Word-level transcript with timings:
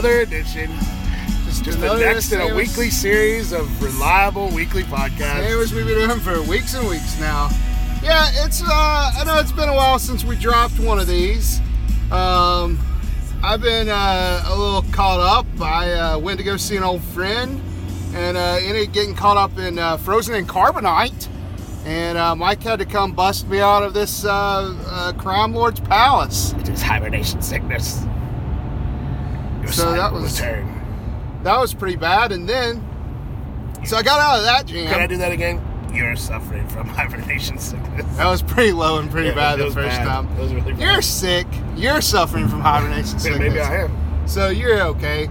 another 0.00 0.20
edition. 0.20 0.70
Just 1.44 1.62
Just 1.62 1.78
the 1.78 1.84
another 1.84 2.06
next 2.06 2.32
in 2.32 2.40
a 2.40 2.54
weekly 2.54 2.88
series 2.88 3.52
of 3.52 3.82
reliable 3.82 4.48
weekly 4.48 4.82
podcasts. 4.84 5.46
Same 5.46 5.60
as 5.60 5.74
we've 5.74 5.86
been 5.86 6.08
doing 6.08 6.20
for 6.20 6.40
weeks 6.48 6.74
and 6.74 6.88
weeks 6.88 7.20
now. 7.20 7.50
Yeah, 8.02 8.26
it's. 8.46 8.62
Uh, 8.62 8.66
I 8.70 9.24
know 9.26 9.38
it's 9.38 9.52
been 9.52 9.68
a 9.68 9.74
while 9.74 9.98
since 9.98 10.24
we 10.24 10.36
dropped 10.36 10.78
one 10.78 10.98
of 10.98 11.06
these. 11.06 11.60
Um, 12.10 12.78
I've 13.42 13.60
been 13.60 13.90
uh, 13.90 14.42
a 14.46 14.56
little 14.56 14.90
caught 14.90 15.20
up. 15.20 15.46
I 15.60 15.92
uh, 15.92 16.18
went 16.18 16.38
to 16.38 16.44
go 16.44 16.56
see 16.56 16.76
an 16.76 16.82
old 16.82 17.02
friend, 17.02 17.60
and 18.14 18.38
uh, 18.38 18.56
ended 18.58 18.88
up 18.88 18.94
getting 18.94 19.14
caught 19.14 19.36
up 19.36 19.58
in 19.58 19.78
uh, 19.78 19.98
Frozen 19.98 20.34
in 20.34 20.46
Carbonite. 20.46 21.28
And 21.84 22.16
uh, 22.16 22.34
Mike 22.34 22.62
had 22.62 22.78
to 22.78 22.86
come 22.86 23.12
bust 23.12 23.48
me 23.48 23.60
out 23.60 23.82
of 23.82 23.92
this 23.92 24.24
uh, 24.24 24.30
uh, 24.86 25.12
crime 25.18 25.52
lord's 25.52 25.80
palace. 25.80 26.54
It 26.54 26.70
is 26.70 26.80
hibernation 26.80 27.42
sickness. 27.42 28.02
So 29.68 29.92
that 29.92 30.12
was- 30.12 30.40
return. 30.40 30.76
That 31.42 31.58
was 31.58 31.72
pretty 31.72 31.96
bad. 31.96 32.32
And 32.32 32.48
then, 32.48 32.84
so 33.84 33.96
I 33.96 34.02
got 34.02 34.20
out 34.20 34.38
of 34.38 34.44
that 34.44 34.66
jam. 34.66 34.88
Can 34.92 35.00
I 35.00 35.06
do 35.06 35.16
that 35.18 35.32
again? 35.32 35.60
You're 35.92 36.14
suffering 36.16 36.68
from 36.68 36.86
hibernation 36.98 37.58
sickness. 37.58 38.04
That 38.16 38.26
was 38.26 38.42
pretty 38.42 38.72
low 38.72 38.98
and 38.98 39.10
pretty 39.10 39.28
Yeah, 39.30 39.34
bad 39.34 39.58
the 39.58 39.64
first 39.70 39.76
bad. 39.98 40.04
time. 40.04 40.28
It 40.36 40.40
was 40.42 40.52
really 40.54 40.72
bad. 40.72 40.80
You're 40.82 41.02
sick. 41.02 41.46
You're 41.76 42.00
suffering 42.02 42.46
from 42.46 42.60
hibernation 42.60 43.18
sickness. 43.20 43.38
maybe 43.40 43.60
I 43.60 43.84
am. 43.84 44.28
So 44.28 44.48
you're 44.50 44.82
okay. 44.82 45.28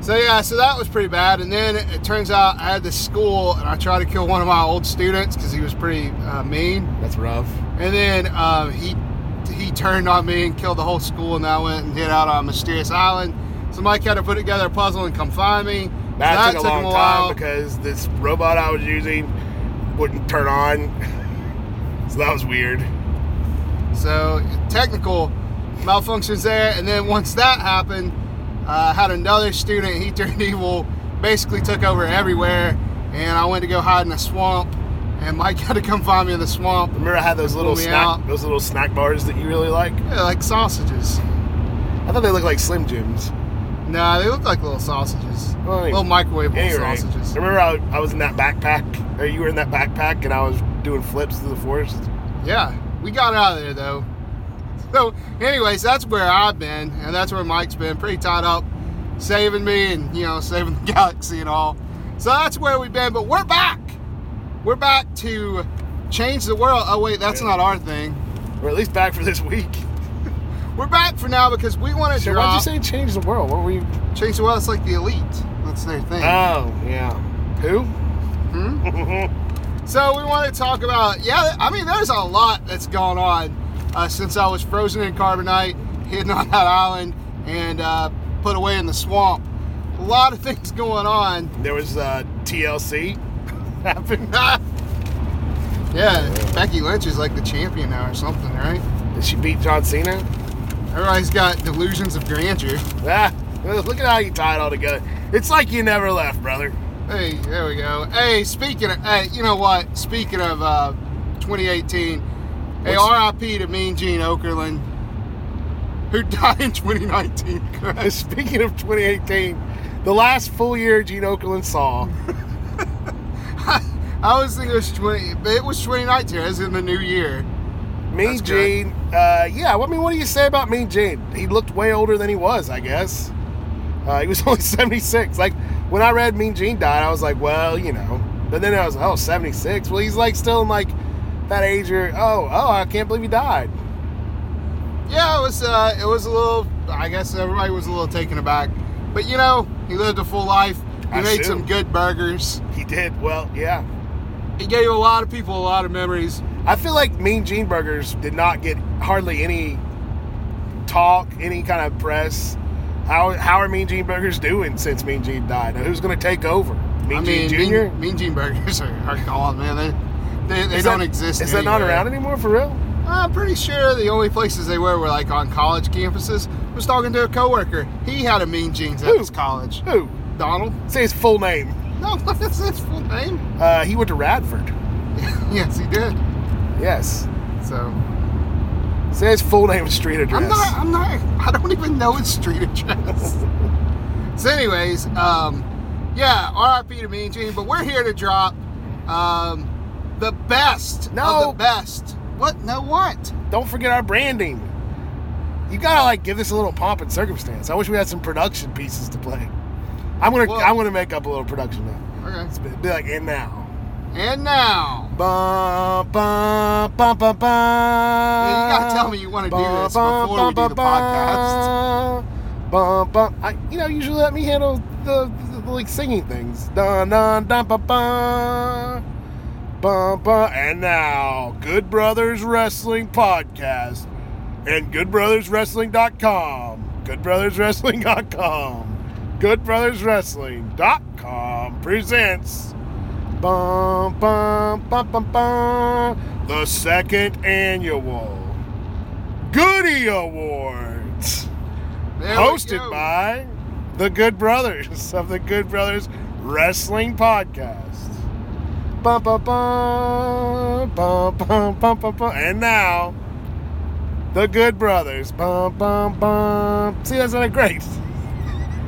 So 0.00 0.16
yeah, 0.16 0.40
so 0.40 0.56
that 0.56 0.78
was 0.78 0.88
pretty 0.88 1.08
bad. 1.08 1.40
And 1.42 1.52
then 1.52 1.76
it 1.76 2.02
turns 2.02 2.30
out 2.30 2.56
I 2.56 2.72
had 2.72 2.82
this 2.82 2.98
school, 2.98 3.52
and 3.56 3.68
I 3.68 3.76
tried 3.76 3.98
to 3.98 4.06
kill 4.06 4.26
one 4.26 4.40
of 4.40 4.48
my 4.48 4.62
old 4.62 4.86
students 4.86 5.36
because 5.36 5.52
he 5.52 5.60
was 5.60 5.74
pretty 5.74 6.08
uh, 6.08 6.42
mean. 6.42 6.88
That's 7.02 7.16
rough. 7.16 7.46
And 7.78 7.94
then 7.94 8.26
um, 8.34 8.72
he 8.72 8.94
he 9.52 9.70
turned 9.70 10.08
on 10.08 10.26
me 10.26 10.46
and 10.46 10.56
killed 10.56 10.78
the 10.78 10.84
whole 10.84 11.00
school, 11.00 11.36
and 11.36 11.46
I 11.46 11.58
went 11.58 11.86
and 11.86 11.96
hid 11.96 12.10
out 12.10 12.28
on 12.28 12.46
mysterious 12.46 12.90
island. 12.90 13.34
So 13.74 13.80
Mike 13.82 14.02
had 14.02 14.14
to 14.14 14.22
put 14.22 14.36
together 14.36 14.66
a 14.66 14.70
puzzle 14.70 15.04
and 15.04 15.14
come 15.14 15.30
find 15.30 15.66
me. 15.66 15.84
So 15.84 15.90
That, 16.18 16.52
took 16.54 16.64
a 16.64 16.68
him 16.68 16.84
long 16.84 16.92
while. 16.92 17.26
time 17.28 17.34
because 17.36 17.78
this 17.78 18.06
robot 18.18 18.58
I 18.58 18.70
was 18.70 18.82
using 18.82 19.32
wouldn't 19.96 20.28
turn 20.28 20.46
on. 20.48 20.88
so 22.10 22.18
that 22.18 22.32
was 22.32 22.44
weird. 22.44 22.84
So 23.94 24.42
technical 24.68 25.30
malfunctions 25.78 26.42
there, 26.42 26.72
and 26.76 26.86
then 26.86 27.06
once 27.06 27.34
that 27.34 27.60
happened, 27.60 28.12
uh, 28.66 28.70
I 28.70 28.92
had 28.92 29.10
another 29.10 29.52
student. 29.52 30.02
He 30.02 30.10
turned 30.12 30.40
evil, 30.42 30.86
basically 31.22 31.60
took 31.60 31.82
over 31.82 32.04
everywhere, 32.04 32.78
and 33.12 33.30
I 33.38 33.44
went 33.46 33.62
to 33.62 33.68
go 33.68 33.80
hide 33.80 34.06
in 34.06 34.12
a 34.12 34.18
swamp. 34.18 34.74
And 35.20 35.36
Mike 35.36 35.58
had 35.58 35.74
to 35.74 35.82
come 35.82 36.02
find 36.02 36.26
me 36.28 36.34
in 36.34 36.40
the 36.40 36.46
swamp, 36.46 36.92
Remember 36.94 37.16
I 37.16 37.20
had 37.22 37.36
those 37.36 37.54
little 37.54 37.76
snack 37.76 37.92
out. 37.94 38.26
those 38.26 38.42
little 38.42 38.60
snack 38.60 38.94
bars 38.94 39.24
that 39.26 39.36
you 39.36 39.46
really 39.46 39.68
like? 39.68 39.92
yeah, 39.98 40.22
like 40.22 40.42
sausages. 40.42 41.18
I 42.06 42.12
thought 42.12 42.20
they 42.22 42.30
looked 42.30 42.44
like 42.46 42.58
Slim 42.58 42.86
Jims. 42.86 43.30
Nah, 43.88 44.18
they 44.18 44.28
look 44.28 44.42
like 44.44 44.62
little 44.62 44.78
sausages, 44.78 45.54
Well, 45.66 45.82
little 45.82 46.04
microwavable 46.04 46.56
Anyway, 46.56 46.96
sausages. 46.96 47.34
remember 47.34 47.58
I, 47.60 47.76
I 47.92 47.98
was 47.98 48.12
in 48.12 48.18
that 48.20 48.36
backpack, 48.36 49.18
or 49.20 49.26
you 49.26 49.40
were 49.40 49.48
in 49.48 49.56
that 49.56 49.70
backpack, 49.70 50.24
and 50.24 50.32
I 50.32 50.40
was 50.42 50.60
doing 50.82 51.02
flips 51.02 51.38
through 51.38 51.50
the 51.50 51.56
forest. 51.60 52.00
Yeah, 52.44 52.74
we 53.02 53.10
got 53.10 53.34
out 53.34 53.58
of 53.58 53.64
there 53.64 53.74
though. 53.74 54.04
So, 54.92 55.14
anyways, 55.40 55.82
that's 55.82 56.04
where 56.04 56.24
I've 56.28 56.58
been, 56.58 56.90
and 57.02 57.14
that's 57.14 57.30
where 57.32 57.44
Mike's 57.44 57.76
been, 57.76 57.96
pretty 57.96 58.16
tied 58.16 58.42
up, 58.42 58.64
saving 59.18 59.62
me 59.64 59.92
and 59.92 60.16
you 60.16 60.24
know 60.26 60.40
saving 60.40 60.74
the 60.84 60.92
galaxy 60.92 61.38
and 61.38 61.48
all. 61.48 61.76
So 62.18 62.30
that's 62.30 62.58
where 62.58 62.76
we've 62.80 62.92
been, 62.92 63.12
but 63.12 63.26
we're 63.28 63.44
back. 63.44 63.78
We're 64.64 64.76
back 64.76 65.12
to 65.16 65.64
change 66.10 66.44
the 66.44 66.54
world. 66.54 66.84
Oh 66.86 66.98
wait, 67.00 67.20
that's 67.20 67.40
Yeah. 67.40 67.48
not 67.48 67.60
our 67.60 67.78
thing. 67.78 68.14
We're 68.62 68.70
at 68.70 68.74
least 68.76 68.92
back 68.92 69.14
for 69.14 69.24
this 69.24 69.40
week. 69.40 69.68
We're 70.76 70.86
back 70.86 71.18
for 71.18 71.28
now 71.28 71.50
because 71.50 71.76
we 71.76 71.92
want 71.94 72.14
to 72.14 72.20
So 72.20 72.32
why'd 72.34 72.54
you 72.54 72.60
say 72.60 72.78
change 72.78 73.14
the 73.14 73.20
world? 73.20 73.50
What 73.50 73.62
were 73.62 73.70
you? 73.70 73.86
change 74.14 74.36
the 74.36 74.42
world. 74.44 74.58
It's 74.58 74.68
like 74.68 74.84
the 74.84 74.94
elite. 74.94 75.22
That's 75.64 75.84
their 75.84 76.00
thing. 76.02 76.22
Oh 76.22 76.72
yeah. 76.86 77.12
Who? 77.60 77.80
Hmm? 77.80 79.26
So 79.86 80.16
we 80.16 80.22
want 80.22 80.52
to 80.54 80.56
talk 80.56 80.84
about, 80.84 81.18
yeah, 81.24 81.56
I 81.58 81.68
mean, 81.68 81.84
there's 81.84 82.10
a 82.10 82.14
lot 82.14 82.64
that's 82.64 82.86
gone 82.86 83.18
on 83.18 83.50
uh, 83.96 84.06
since 84.06 84.36
I 84.36 84.46
was 84.46 84.62
frozen 84.62 85.02
in 85.02 85.16
carbonite, 85.16 85.74
hidden 86.06 86.30
on 86.30 86.48
that 86.50 86.66
island, 86.66 87.12
and 87.46 87.80
uh, 87.80 88.08
put 88.42 88.54
away 88.54 88.78
in 88.78 88.86
the 88.86 88.94
swamp. 88.94 89.44
A 89.98 90.02
lot 90.02 90.32
of 90.32 90.38
things 90.38 90.70
going 90.70 91.06
on. 91.06 91.50
there 91.64 91.74
was 91.74 91.96
uh, 91.96 92.22
TLC 92.44 93.18
happened. 93.82 94.28
yeah, 95.94 96.52
Becky 96.54 96.80
Lynch 96.80 97.06
is 97.06 97.18
like 97.18 97.34
the 97.34 97.42
champion 97.42 97.90
now 97.90 98.10
or 98.10 98.14
something, 98.14 98.52
right? 98.54 98.80
Did 99.14 99.24
she 99.24 99.36
beat 99.36 99.60
John 99.60 99.84
Cena? 99.84 100.16
Everybody's 100.90 101.30
got 101.30 101.62
delusions 101.64 102.16
of 102.16 102.26
grandeur. 102.26 102.76
Ah, 103.06 103.32
look 103.64 104.00
at 104.00 104.06
how 104.06 104.18
you 104.18 104.32
tie 104.32 104.56
it 104.56 104.60
all 104.60 104.70
together. 104.70 105.02
It's 105.32 105.50
like 105.50 105.70
you 105.70 105.82
never 105.82 106.10
left, 106.10 106.42
brother. 106.42 106.70
Hey, 107.06 107.34
there 107.34 107.66
we 107.66 107.76
go. 107.76 108.04
Hey, 108.04 108.44
speaking 108.44 108.90
of, 108.90 108.98
hey, 108.98 109.28
you 109.32 109.42
know 109.42 109.56
what? 109.56 109.96
Speaking 109.96 110.40
of 110.40 110.62
uh, 110.62 110.92
2018, 111.40 112.20
hey, 112.84 112.96
RIP 112.96 113.60
to 113.60 113.66
Mean 113.66 113.96
Gene 113.96 114.20
Okerlund, 114.20 114.80
who 116.10 116.22
died 116.24 116.60
in 116.60 116.72
2019. 116.72 117.72
correct? 117.74 118.12
Speaking 118.12 118.62
of 118.62 118.76
2018, 118.76 120.02
the 120.04 120.14
last 120.14 120.50
full 120.52 120.76
year 120.76 121.02
Gene 121.02 121.22
Okerlund 121.22 121.64
saw. 121.64 122.06
I 124.22 124.42
was 124.42 124.54
thinking 124.54 124.72
it 124.72 124.74
was 124.74 124.92
20, 124.92 125.34
but 125.36 125.52
it 125.52 125.64
was 125.64 125.80
2019. 125.80 126.38
It 126.38 126.44
was 126.44 126.60
in 126.60 126.72
the 126.72 126.82
new 126.82 126.98
year. 126.98 127.42
Mean 128.12 128.36
That's. 128.36 128.42
Gene, 128.42 128.92
uh, 129.14 129.48
yeah. 129.50 129.76
I 129.76 129.86
mean, 129.86 130.02
what 130.02 130.12
do 130.12 130.18
you 130.18 130.26
say 130.26 130.46
about 130.46 130.68
Mean 130.68 130.90
Gene? 130.90 131.24
He 131.34 131.46
looked 131.46 131.74
way 131.74 131.92
older 131.92 132.18
than 132.18 132.28
he 132.28 132.34
was, 132.34 132.68
I 132.68 132.80
guess. 132.80 133.30
Uh, 134.06 134.20
he 134.20 134.26
was 134.26 134.42
only 134.46 134.60
76. 134.60 135.38
Like 135.38 135.54
when 135.88 136.02
I 136.02 136.10
read 136.10 136.36
Mean 136.36 136.54
Gene 136.54 136.78
died, 136.78 137.02
I 137.02 137.10
was 137.10 137.22
like, 137.22 137.40
well, 137.40 137.78
you 137.78 137.92
know. 137.92 138.22
But 138.50 138.60
then 138.60 138.74
I 138.74 138.84
was, 138.84 138.96
oh, 138.96 139.16
76. 139.16 139.88
Well, 139.88 140.00
he's 140.00 140.16
like 140.16 140.36
still 140.36 140.60
in 140.62 140.68
like 140.68 140.88
that 141.48 141.62
age. 141.62 141.90
Or 141.90 142.12
oh, 142.14 142.48
oh, 142.50 142.70
I 142.70 142.84
can't 142.84 143.08
believe 143.08 143.22
he 143.22 143.28
died. 143.28 143.70
Yeah, 145.08 145.38
it 145.38 145.42
was. 145.42 145.62
Uh, 145.62 145.96
it 145.98 146.04
was 146.04 146.26
a 146.26 146.30
little. 146.30 146.66
I 146.88 147.08
guess 147.08 147.34
everybody 147.34 147.70
was 147.72 147.86
a 147.86 147.90
little 147.90 148.08
taken 148.08 148.36
aback, 148.38 148.70
but 149.14 149.26
you 149.26 149.36
know, 149.36 149.66
he 149.88 149.94
lived 149.94 150.18
a 150.18 150.24
full 150.24 150.44
life. 150.44 150.78
He 151.02 151.08
I 151.12 151.20
made 151.22 151.40
assume. 151.40 151.60
some 151.60 151.66
good 151.66 151.92
burgers. 151.92 152.60
He 152.74 152.84
did. 152.84 153.20
Well, 153.20 153.50
yeah. 153.54 153.84
He 154.60 154.66
gave 154.66 154.88
a 154.90 154.92
lot 154.94 155.22
of 155.22 155.30
people 155.30 155.56
a 155.56 155.64
lot 155.64 155.86
of 155.86 155.90
memories. 155.90 156.42
I 156.66 156.76
feel 156.76 156.94
like 156.94 157.12
Mean 157.18 157.46
Gene 157.46 157.64
Burgers 157.66 158.14
did 158.16 158.34
not 158.34 158.60
get 158.60 158.76
hardly 159.00 159.42
any 159.42 159.78
talk, 160.86 161.28
any 161.40 161.62
kind 161.62 161.80
of 161.92 161.98
press. 161.98 162.56
How 163.06 163.30
how 163.30 163.56
are 163.56 163.68
Mean 163.68 163.88
Gene 163.88 164.04
Burgers 164.06 164.38
doing 164.38 164.76
since 164.76 165.02
Mean 165.02 165.22
Gene 165.24 165.46
died? 165.46 165.74
Now, 165.76 165.82
who's 165.84 166.00
going 166.00 166.16
to 166.16 166.22
take 166.22 166.44
over? 166.44 166.74
Mean 167.06 167.18
I 167.20 167.24
Gene 167.24 167.48
Jr. 167.48 167.56
Mean, 167.56 168.00
mean 168.00 168.18
Gene 168.18 168.34
Burgers 168.34 168.80
are, 168.82 168.92
are 169.08 169.16
gone, 169.24 169.58
man. 169.58 169.76
They 170.46 170.54
they, 170.54 170.66
they 170.66 170.82
don't 170.82 170.98
that- 170.98 171.06
exist. 171.06 171.40
Is 171.40 171.52
that 171.52 171.64
not 171.64 171.80
around 171.80 172.06
anymore 172.06 172.36
for 172.36 172.50
real? 172.50 172.76
I'm 173.06 173.32
pretty 173.32 173.54
sure 173.54 173.94
the 173.94 174.08
only 174.10 174.28
places 174.28 174.66
they 174.66 174.78
were 174.78 174.98
were 174.98 175.08
like 175.08 175.30
on 175.30 175.50
college 175.50 175.88
campuses. 175.88 176.48
I 176.70 176.74
was 176.74 176.84
talking 176.86 177.12
to 177.14 177.24
a 177.24 177.28
coworker. 177.28 177.88
He 178.04 178.22
had 178.24 178.42
a 178.42 178.46
Mean 178.46 178.74
Gene's 178.74 179.02
at 179.02 179.08
Who? 179.08 179.18
his 179.18 179.30
college. 179.30 179.80
Who? 179.80 180.06
Donald? 180.38 180.72
Say 180.86 181.00
his 181.02 181.12
full 181.12 181.38
name. 181.38 181.74
No, 182.00 182.16
that's 182.34 182.58
his 182.58 182.80
full 182.80 183.00
name. 183.00 183.38
Uh, 183.60 183.84
he 183.84 183.96
went 183.96 184.08
to 184.08 184.14
Radford. 184.14 184.68
yes, 185.52 185.78
he 185.78 185.86
did. 185.86 186.12
Yes. 186.80 187.28
So 187.62 187.92
Say 189.12 189.26
his 189.32 189.42
full 189.42 189.66
name 189.66 189.82
and 189.84 189.92
street 189.92 190.20
address. 190.20 190.42
I'm 190.42 190.48
not. 190.48 190.78
I'm 190.78 190.90
not. 190.92 191.46
I 191.48 191.50
don't 191.50 191.72
even 191.72 191.98
know 191.98 192.12
his 192.12 192.32
street 192.32 192.62
address. 192.62 193.36
so, 194.36 194.48
anyways, 194.48 195.06
um, 195.16 195.64
yeah, 196.16 196.50
R.I.P. 196.54 197.00
to 197.00 197.08
Mean 197.08 197.32
Gene. 197.32 197.52
But 197.52 197.66
we're 197.66 197.82
here 197.82 198.04
to 198.04 198.14
drop 198.14 198.54
um, 199.08 199.68
the 200.20 200.30
best 200.32 201.08
of 201.08 201.14
No. 201.14 201.48
the 201.52 201.58
best. 201.58 202.16
What? 202.38 202.56
No, 202.60 202.80
what? 202.80 203.32
Don't 203.50 203.68
forget 203.68 203.90
our 203.90 204.02
branding. 204.02 204.66
You 205.70 205.78
gotta 205.78 206.04
like 206.04 206.22
give 206.22 206.36
this 206.36 206.50
a 206.50 206.56
little 206.56 206.72
pomp 206.72 207.00
and 207.00 207.12
circumstance. 207.12 207.68
I 207.68 207.74
wish 207.74 207.88
we 207.88 207.96
had 207.96 208.08
some 208.08 208.20
production 208.20 208.72
pieces 208.74 209.08
to 209.10 209.18
play. 209.18 209.48
I'm 210.20 210.32
gonna 210.32 210.46
Well- 210.46 210.60
I'm 210.60 210.76
gonna 210.76 210.90
make 210.90 211.12
up 211.12 211.26
a 211.26 211.28
little 211.28 211.44
production 211.44 211.86
now. 211.86 212.28
Okay. 212.28 212.42
It's 212.46 212.58
be 212.58 212.68
be 212.82 212.88
like 212.90 213.06
and 213.06 213.26
now. 213.26 213.66
And 214.14 214.42
now, 214.42 215.08
Bum, 215.16 216.08
bum, 216.10 216.92
bum, 216.96 217.16
bum, 217.16 217.36
bum. 217.36 217.48
Yeah, 217.48 218.48
you 218.48 218.78
gotta 218.78 218.94
tell 218.94 219.08
me 219.08 219.18
you 219.18 219.30
wanna 219.30 219.50
do 219.50 219.56
this 219.56 219.92
before 219.92 220.48
we 220.48 220.54
do 220.54 220.68
the 220.68 220.74
podcast. 220.74 222.24
Bum, 222.72 223.08
bum. 223.10 223.34
I, 223.42 223.56
you 223.70 223.78
know, 223.78 223.86
usually 223.86 224.16
let 224.18 224.32
me 224.34 224.42
handle 224.44 224.82
the, 225.04 225.30
the, 225.52 225.60
the, 225.60 225.70
like 225.70 225.86
singing 225.88 226.24
things. 226.26 226.68
Dun 226.74 227.08
dun 227.10 227.44
dun 227.44 227.66
ba 227.66 227.78
ba. 227.78 229.02
Bum, 229.80 230.22
bum. 230.22 230.50
And 230.52 230.80
now, 230.80 231.54
Good 231.60 231.88
Brothers 231.88 232.42
Wrestling 232.42 233.06
Podcast 233.08 234.06
and 234.66 234.92
GoodBrothersWrestling.com. 234.92 236.84
GoodBrothersWrestling.com. 237.04 238.89
GoodBrothersWrestling.com 239.40 241.80
presents 241.80 242.74
bum, 243.40 244.18
bum, 244.20 244.86
bum, 244.90 245.10
bum, 245.10 245.32
bum, 245.32 246.44
the 246.46 246.66
second 246.66 247.42
annual 247.42 248.36
Goody 249.50 250.08
Awards, 250.08 251.48
There 252.18 252.36
hosted 252.36 252.90
by 252.90 253.46
the 253.96 254.10
Good 254.10 254.36
Brothers 254.36 255.14
of 255.14 255.30
the 255.30 255.38
Good 255.38 255.70
Brothers 255.70 256.10
Wrestling 256.42 257.16
Podcast. 257.16 258.12
Bum, 259.02 259.22
bum, 259.22 259.42
bum, 259.42 260.90
bum, 260.90 261.34
bum, 261.38 261.78
bum, 261.78 261.98
bum, 261.98 262.14
bum. 262.14 262.32
And 262.34 262.60
now, 262.60 263.14
the 264.34 264.48
Good 264.48 264.78
Brothers. 264.78 265.32
Bum, 265.32 265.78
bum, 265.78 266.20
bum. 266.20 267.02
See, 267.06 267.16
that's 267.16 267.32
not 267.32 267.44
a 267.44 267.48
great. 267.48 267.82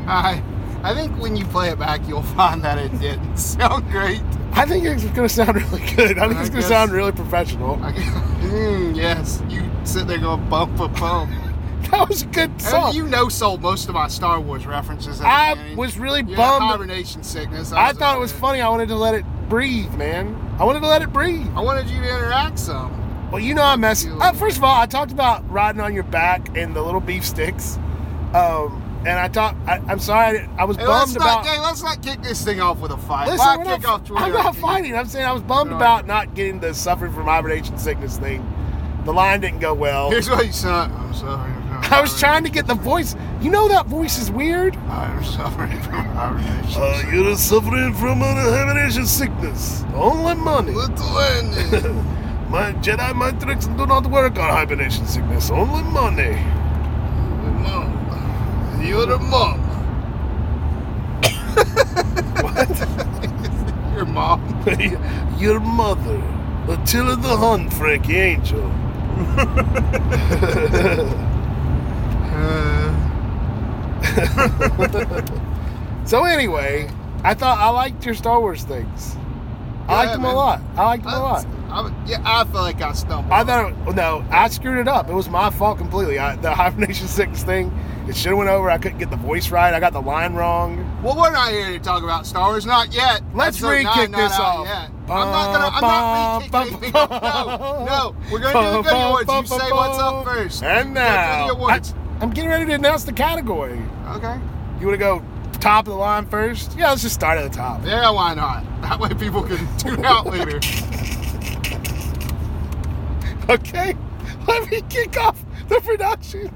I, 0.06 0.42
I 0.82 0.94
think 0.94 1.16
when 1.20 1.36
you 1.36 1.44
play 1.46 1.68
it 1.70 1.78
back, 1.78 2.06
you'll 2.08 2.22
find 2.22 2.62
that 2.64 2.78
it 2.78 2.98
didn't 3.00 3.36
sound 3.38 3.90
great. 3.90 4.22
I 4.52 4.66
think 4.66 4.84
it's 4.84 5.04
going 5.04 5.28
to 5.28 5.28
sound 5.28 5.54
really 5.56 5.80
good. 5.96 6.18
I 6.18 6.26
think 6.28 6.38
I 6.38 6.40
it's 6.40 6.50
going 6.50 6.62
to 6.62 6.68
sound 6.68 6.92
really 6.92 7.12
professional. 7.12 7.82
I, 7.82 7.92
mm, 8.40 8.94
yes, 8.96 9.42
you 9.48 9.62
sit 9.84 10.06
there 10.06 10.18
going 10.18 10.48
bump 10.48 10.78
a 10.80 10.88
bump. 10.88 11.30
That 11.90 12.08
was 12.08 12.22
a 12.22 12.26
good 12.26 12.48
And 12.50 12.62
song. 12.62 12.94
you 12.94 13.06
know, 13.06 13.28
sold 13.28 13.60
most 13.60 13.86
of 13.88 13.94
my 13.94 14.08
Star 14.08 14.40
Wars 14.40 14.64
references. 14.66 15.20
I 15.20 15.54
beginning. 15.54 15.76
was 15.76 15.98
really 15.98 16.20
You 16.20 16.36
bummed. 16.36 16.62
hibernation 16.64 17.22
sickness. 17.22 17.70
I 17.72 17.88
was 17.88 17.98
thought 17.98 18.16
it 18.16 18.20
was 18.20 18.32
funny. 18.32 18.60
I 18.62 18.68
wanted 18.70 18.88
to 18.88 18.94
let 18.94 19.14
it 19.14 19.24
breathe, 19.50 19.92
man. 19.94 20.34
I 20.58 20.64
wanted 20.64 20.80
to 20.80 20.86
let 20.86 21.02
it 21.02 21.12
breathe. 21.12 21.46
I 21.54 21.60
wanted 21.60 21.90
you 21.90 22.00
to 22.00 22.08
interact 22.08 22.58
some. 22.60 23.30
Well, 23.30 23.40
you 23.40 23.52
know 23.54 23.64
I 23.64 23.76
mess. 23.76 24.04
You- 24.04 24.16
Uh, 24.20 24.32
first 24.32 24.56
of 24.56 24.64
all, 24.64 24.74
I 24.74 24.86
talked 24.86 25.12
about 25.12 25.46
riding 25.50 25.80
on 25.82 25.92
your 25.92 26.04
back 26.04 26.56
and 26.56 26.74
the 26.74 26.80
little 26.80 27.00
beef 27.00 27.26
sticks, 27.26 27.78
um, 28.32 28.81
and 29.06 29.18
I 29.18 29.28
thought, 29.28 29.54
I, 29.66 29.78
I'm 29.88 29.98
sorry, 29.98 30.48
I, 30.58 30.64
was 30.64 30.76
Hey, 30.76 30.86
let's 30.86 31.12
bummed 31.12 31.18
not, 31.18 31.42
about. 31.42 31.46
hey, 31.46 31.60
let's 31.60 31.82
not 31.82 32.02
kick 32.02 32.22
this 32.22 32.44
thing 32.44 32.60
off 32.60 32.78
with 32.80 32.92
a 32.92 32.96
fight. 32.96 33.28
Listen, 33.28 33.46
Why 33.46 33.56
kick 33.58 33.82
not, 33.82 33.84
off 34.00 34.04
Twitter? 34.06 34.24
I'm 34.24 34.32
not 34.32 34.56
fighting. 34.56 34.94
I'm 34.96 35.06
saying 35.06 35.26
I 35.26 35.32
was 35.32 35.42
bummed 35.42 35.70
No. 35.70 35.76
about 35.76 36.06
not 36.06 36.34
getting 36.34 36.60
the 36.60 36.72
suffering 36.74 37.12
from 37.12 37.24
hibernation 37.24 37.78
sickness 37.78 38.18
thing. 38.18 38.46
The 39.04 39.12
line 39.12 39.40
didn't 39.40 39.58
go 39.58 39.74
well. 39.74 40.10
Here's 40.10 40.30
what 40.30 40.46
you 40.46 40.52
said. 40.52 40.70
I'm 40.70 41.12
sorry. 41.12 41.50
I 41.90 42.00
was 42.00 42.18
trying 42.20 42.44
to 42.44 42.50
get 42.50 42.68
the 42.68 42.74
voice. 42.76 43.16
You 43.40 43.50
know 43.50 43.66
that 43.68 43.86
voice 43.86 44.16
is 44.18 44.30
weird. 44.30 44.76
I'm 44.76 45.24
suffering 45.24 45.78
from 45.80 46.04
hibernation. 46.04 46.80
Uh, 46.82 47.10
you're 47.12 47.36
suffering 47.36 47.92
from 47.94 48.22
an 48.22 48.36
hibernation 48.36 49.04
sickness. 49.06 49.82
Only 49.94 50.34
money. 50.36 50.70
Little 50.72 51.18
Andy. 51.18 51.88
My 52.48 52.72
Jedi 52.74 53.14
mind 53.14 53.40
tricks 53.40 53.66
do 53.66 53.86
not 53.86 54.06
work 54.06 54.38
on 54.38 54.50
hibernation 54.50 55.06
sickness. 55.06 55.50
Only 55.50 55.82
money. 55.82 56.38
Mom. 58.82 58.88
You're 58.88 59.06
the 59.06 59.18
mom. 59.18 59.60
What? 62.42 62.68
Your 63.94 64.04
mom. 64.06 64.40
Your 65.38 65.60
mother, 65.60 66.20
Attila 66.68 67.16
the 67.16 67.36
Hun, 67.36 67.70
Frankie 67.70 68.16
Angel. 68.16 68.70
Uh, 72.34 72.92
So 76.04 76.24
anyway, 76.24 76.90
I 77.22 77.34
thought 77.34 77.58
I 77.58 77.68
liked 77.70 78.04
your 78.04 78.14
Star 78.14 78.40
Wars 78.40 78.64
things. 78.64 79.16
I 79.88 79.92
Yeah, 79.92 79.98
liked 80.00 80.12
them 80.14 80.22
man. 80.22 80.32
a 80.32 80.36
lot. 80.36 80.60
I 80.76 80.84
liked 80.84 81.04
them 81.04 81.12
a 81.14 81.18
lot. 81.20 81.46
I, 81.70 81.92
yeah, 82.06 82.20
I 82.24 82.44
feel 82.44 82.60
like 82.60 82.82
I 82.82 82.92
stumbled. 82.92 83.32
I 83.32 83.44
thought 83.44 83.94
no, 83.94 84.24
I 84.30 84.48
screwed 84.48 84.78
it 84.78 84.88
up. 84.88 85.08
It 85.08 85.14
was 85.14 85.28
my 85.30 85.50
fault 85.50 85.78
completely. 85.78 86.18
I, 86.18 86.34
the 86.36 86.52
hibernation 86.54 87.06
six 87.06 87.44
thing, 87.44 87.70
it 88.08 88.16
should 88.16 88.30
have 88.30 88.38
went 88.38 88.50
over. 88.50 88.70
I 88.70 88.78
couldn't 88.78 88.98
get 88.98 89.10
the 89.10 89.16
voice 89.16 89.50
right. 89.50 89.72
I 89.72 89.80
got 89.80 89.92
the 89.92 90.00
line 90.02 90.34
wrong. 90.34 90.76
Well, 91.02 91.16
we're 91.16 91.30
not 91.30 91.50
here 91.52 91.70
to 91.72 91.78
talk 91.78 92.02
about 92.02 92.26
Star 92.26 92.48
Wars, 92.48 92.66
not 92.66 92.92
yet. 92.92 93.22
Let's 93.34 93.58
Episode 93.58 93.70
re-kick 93.70 94.10
nine 94.10 94.12
this 94.12 94.38
off. 94.38 94.66
Yet. 94.66 94.90
I'm 95.08 95.30
not 95.30 95.52
gonna. 95.52 95.76
I'm 95.76 95.80
not 95.82 96.42
re-kicking 96.42 96.84
anything. 96.84 96.92
No, 96.92 97.84
no. 97.84 98.16
We're 98.30 98.38
gonna 98.40 98.70
do 98.70 98.76
the 98.76 98.82
Goody 98.82 99.00
Awards. 99.00 99.30
You 99.30 99.58
say 99.58 99.72
what's 99.72 99.98
up 99.98 100.24
first. 100.24 100.62
And 100.62 100.88
You 100.90 100.94
go 100.94 101.00
through 101.00 101.04
now, 101.04 101.46
the 101.46 101.52
awards. 101.54 101.94
I, 102.20 102.22
am 102.24 102.30
getting 102.30 102.50
ready 102.50 102.66
to 102.66 102.72
announce 102.72 103.04
the 103.04 103.12
category. 103.12 103.80
Okay. 104.08 104.38
You 104.80 104.86
want 104.86 104.94
to 104.94 104.96
go 104.98 105.22
top 105.60 105.86
of 105.86 105.92
the 105.92 105.98
line 105.98 106.26
first? 106.26 106.76
Yeah, 106.76 106.90
let's 106.90 107.02
just 107.02 107.14
start 107.14 107.38
at 107.38 107.50
the 107.50 107.56
top. 107.56 107.84
Yeah, 107.84 108.10
why 108.10 108.34
not? 108.34 108.64
That 108.82 108.98
way 108.98 109.14
people 109.14 109.42
can 109.42 109.66
tune 109.78 110.04
out 110.04 110.26
later. 110.26 110.60
Okay, 113.48 113.94
let 114.46 114.70
me 114.70 114.80
kick 114.88 115.16
off 115.18 115.44
the 115.68 115.80
production. 115.80 116.48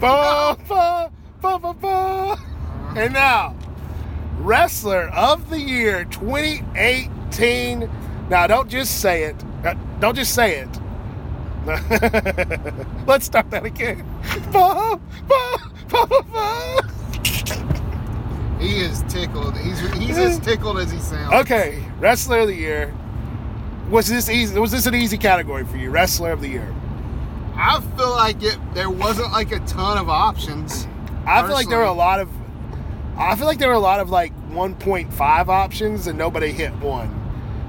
Ba, 0.00 0.56
ba, 0.68 1.10
ba, 1.40 1.58
ba, 1.58 1.74
ba. 1.74 2.38
And 2.96 3.12
now, 3.12 3.54
Wrestler 4.38 5.08
of 5.08 5.50
the 5.50 5.60
Year 5.60 6.04
2018. 6.06 7.90
Now, 8.30 8.46
don't 8.46 8.68
just 8.68 9.00
say 9.00 9.24
it. 9.24 9.36
Uh, 9.64 9.74
Don't 10.00 10.14
just 10.14 10.34
say 10.34 10.58
it. 10.60 10.68
Let's 13.06 13.26
start 13.26 13.50
that 13.50 13.64
again. 13.64 14.04
Ba, 14.52 14.98
ba, 15.28 15.56
ba, 15.88 16.06
ba, 16.06 16.22
ba. 16.32 16.80
He 18.60 18.78
is 18.78 19.02
tickled. 19.08 19.56
He's 19.58 19.80
he's 19.94 20.16
as 20.18 20.38
tickled 20.44 20.78
as 20.78 20.90
he 20.90 20.98
sounds. 20.98 21.32
Okay, 21.34 21.84
Wrestler 21.98 22.40
of 22.40 22.48
the 22.48 22.54
Year. 22.54 22.94
Was 23.90 24.06
this 24.08 24.28
easy? 24.30 24.58
Was 24.58 24.70
this 24.72 24.86
an 24.86 24.94
easy 24.94 25.18
category 25.18 25.64
for 25.64 25.76
you? 25.76 25.90
Wrestler 25.90 26.32
of 26.32 26.40
the 26.40 26.48
Year. 26.48 26.74
I 27.56 27.80
feel 27.96 28.10
like 28.10 28.42
it. 28.42 28.58
There 28.74 28.90
wasn't 28.90 29.32
like 29.32 29.52
a 29.52 29.60
ton 29.60 29.98
of 29.98 30.08
options. 30.08 30.86
I 31.26 31.42
feel 31.42 31.52
like 31.52 31.68
there 31.68 31.78
were 31.78 31.84
a 31.84 31.92
lot 31.92 32.20
of. 32.20 32.28
I 33.16 33.34
feel 33.34 33.46
like 33.46 33.58
there 33.58 33.68
were 33.68 33.74
a 33.74 33.78
lot 33.78 34.00
of 34.00 34.10
like 34.10 34.32
1.5 34.50 35.48
options 35.48 36.06
and 36.06 36.18
nobody 36.18 36.52
hit 36.52 36.72
one. 36.76 37.08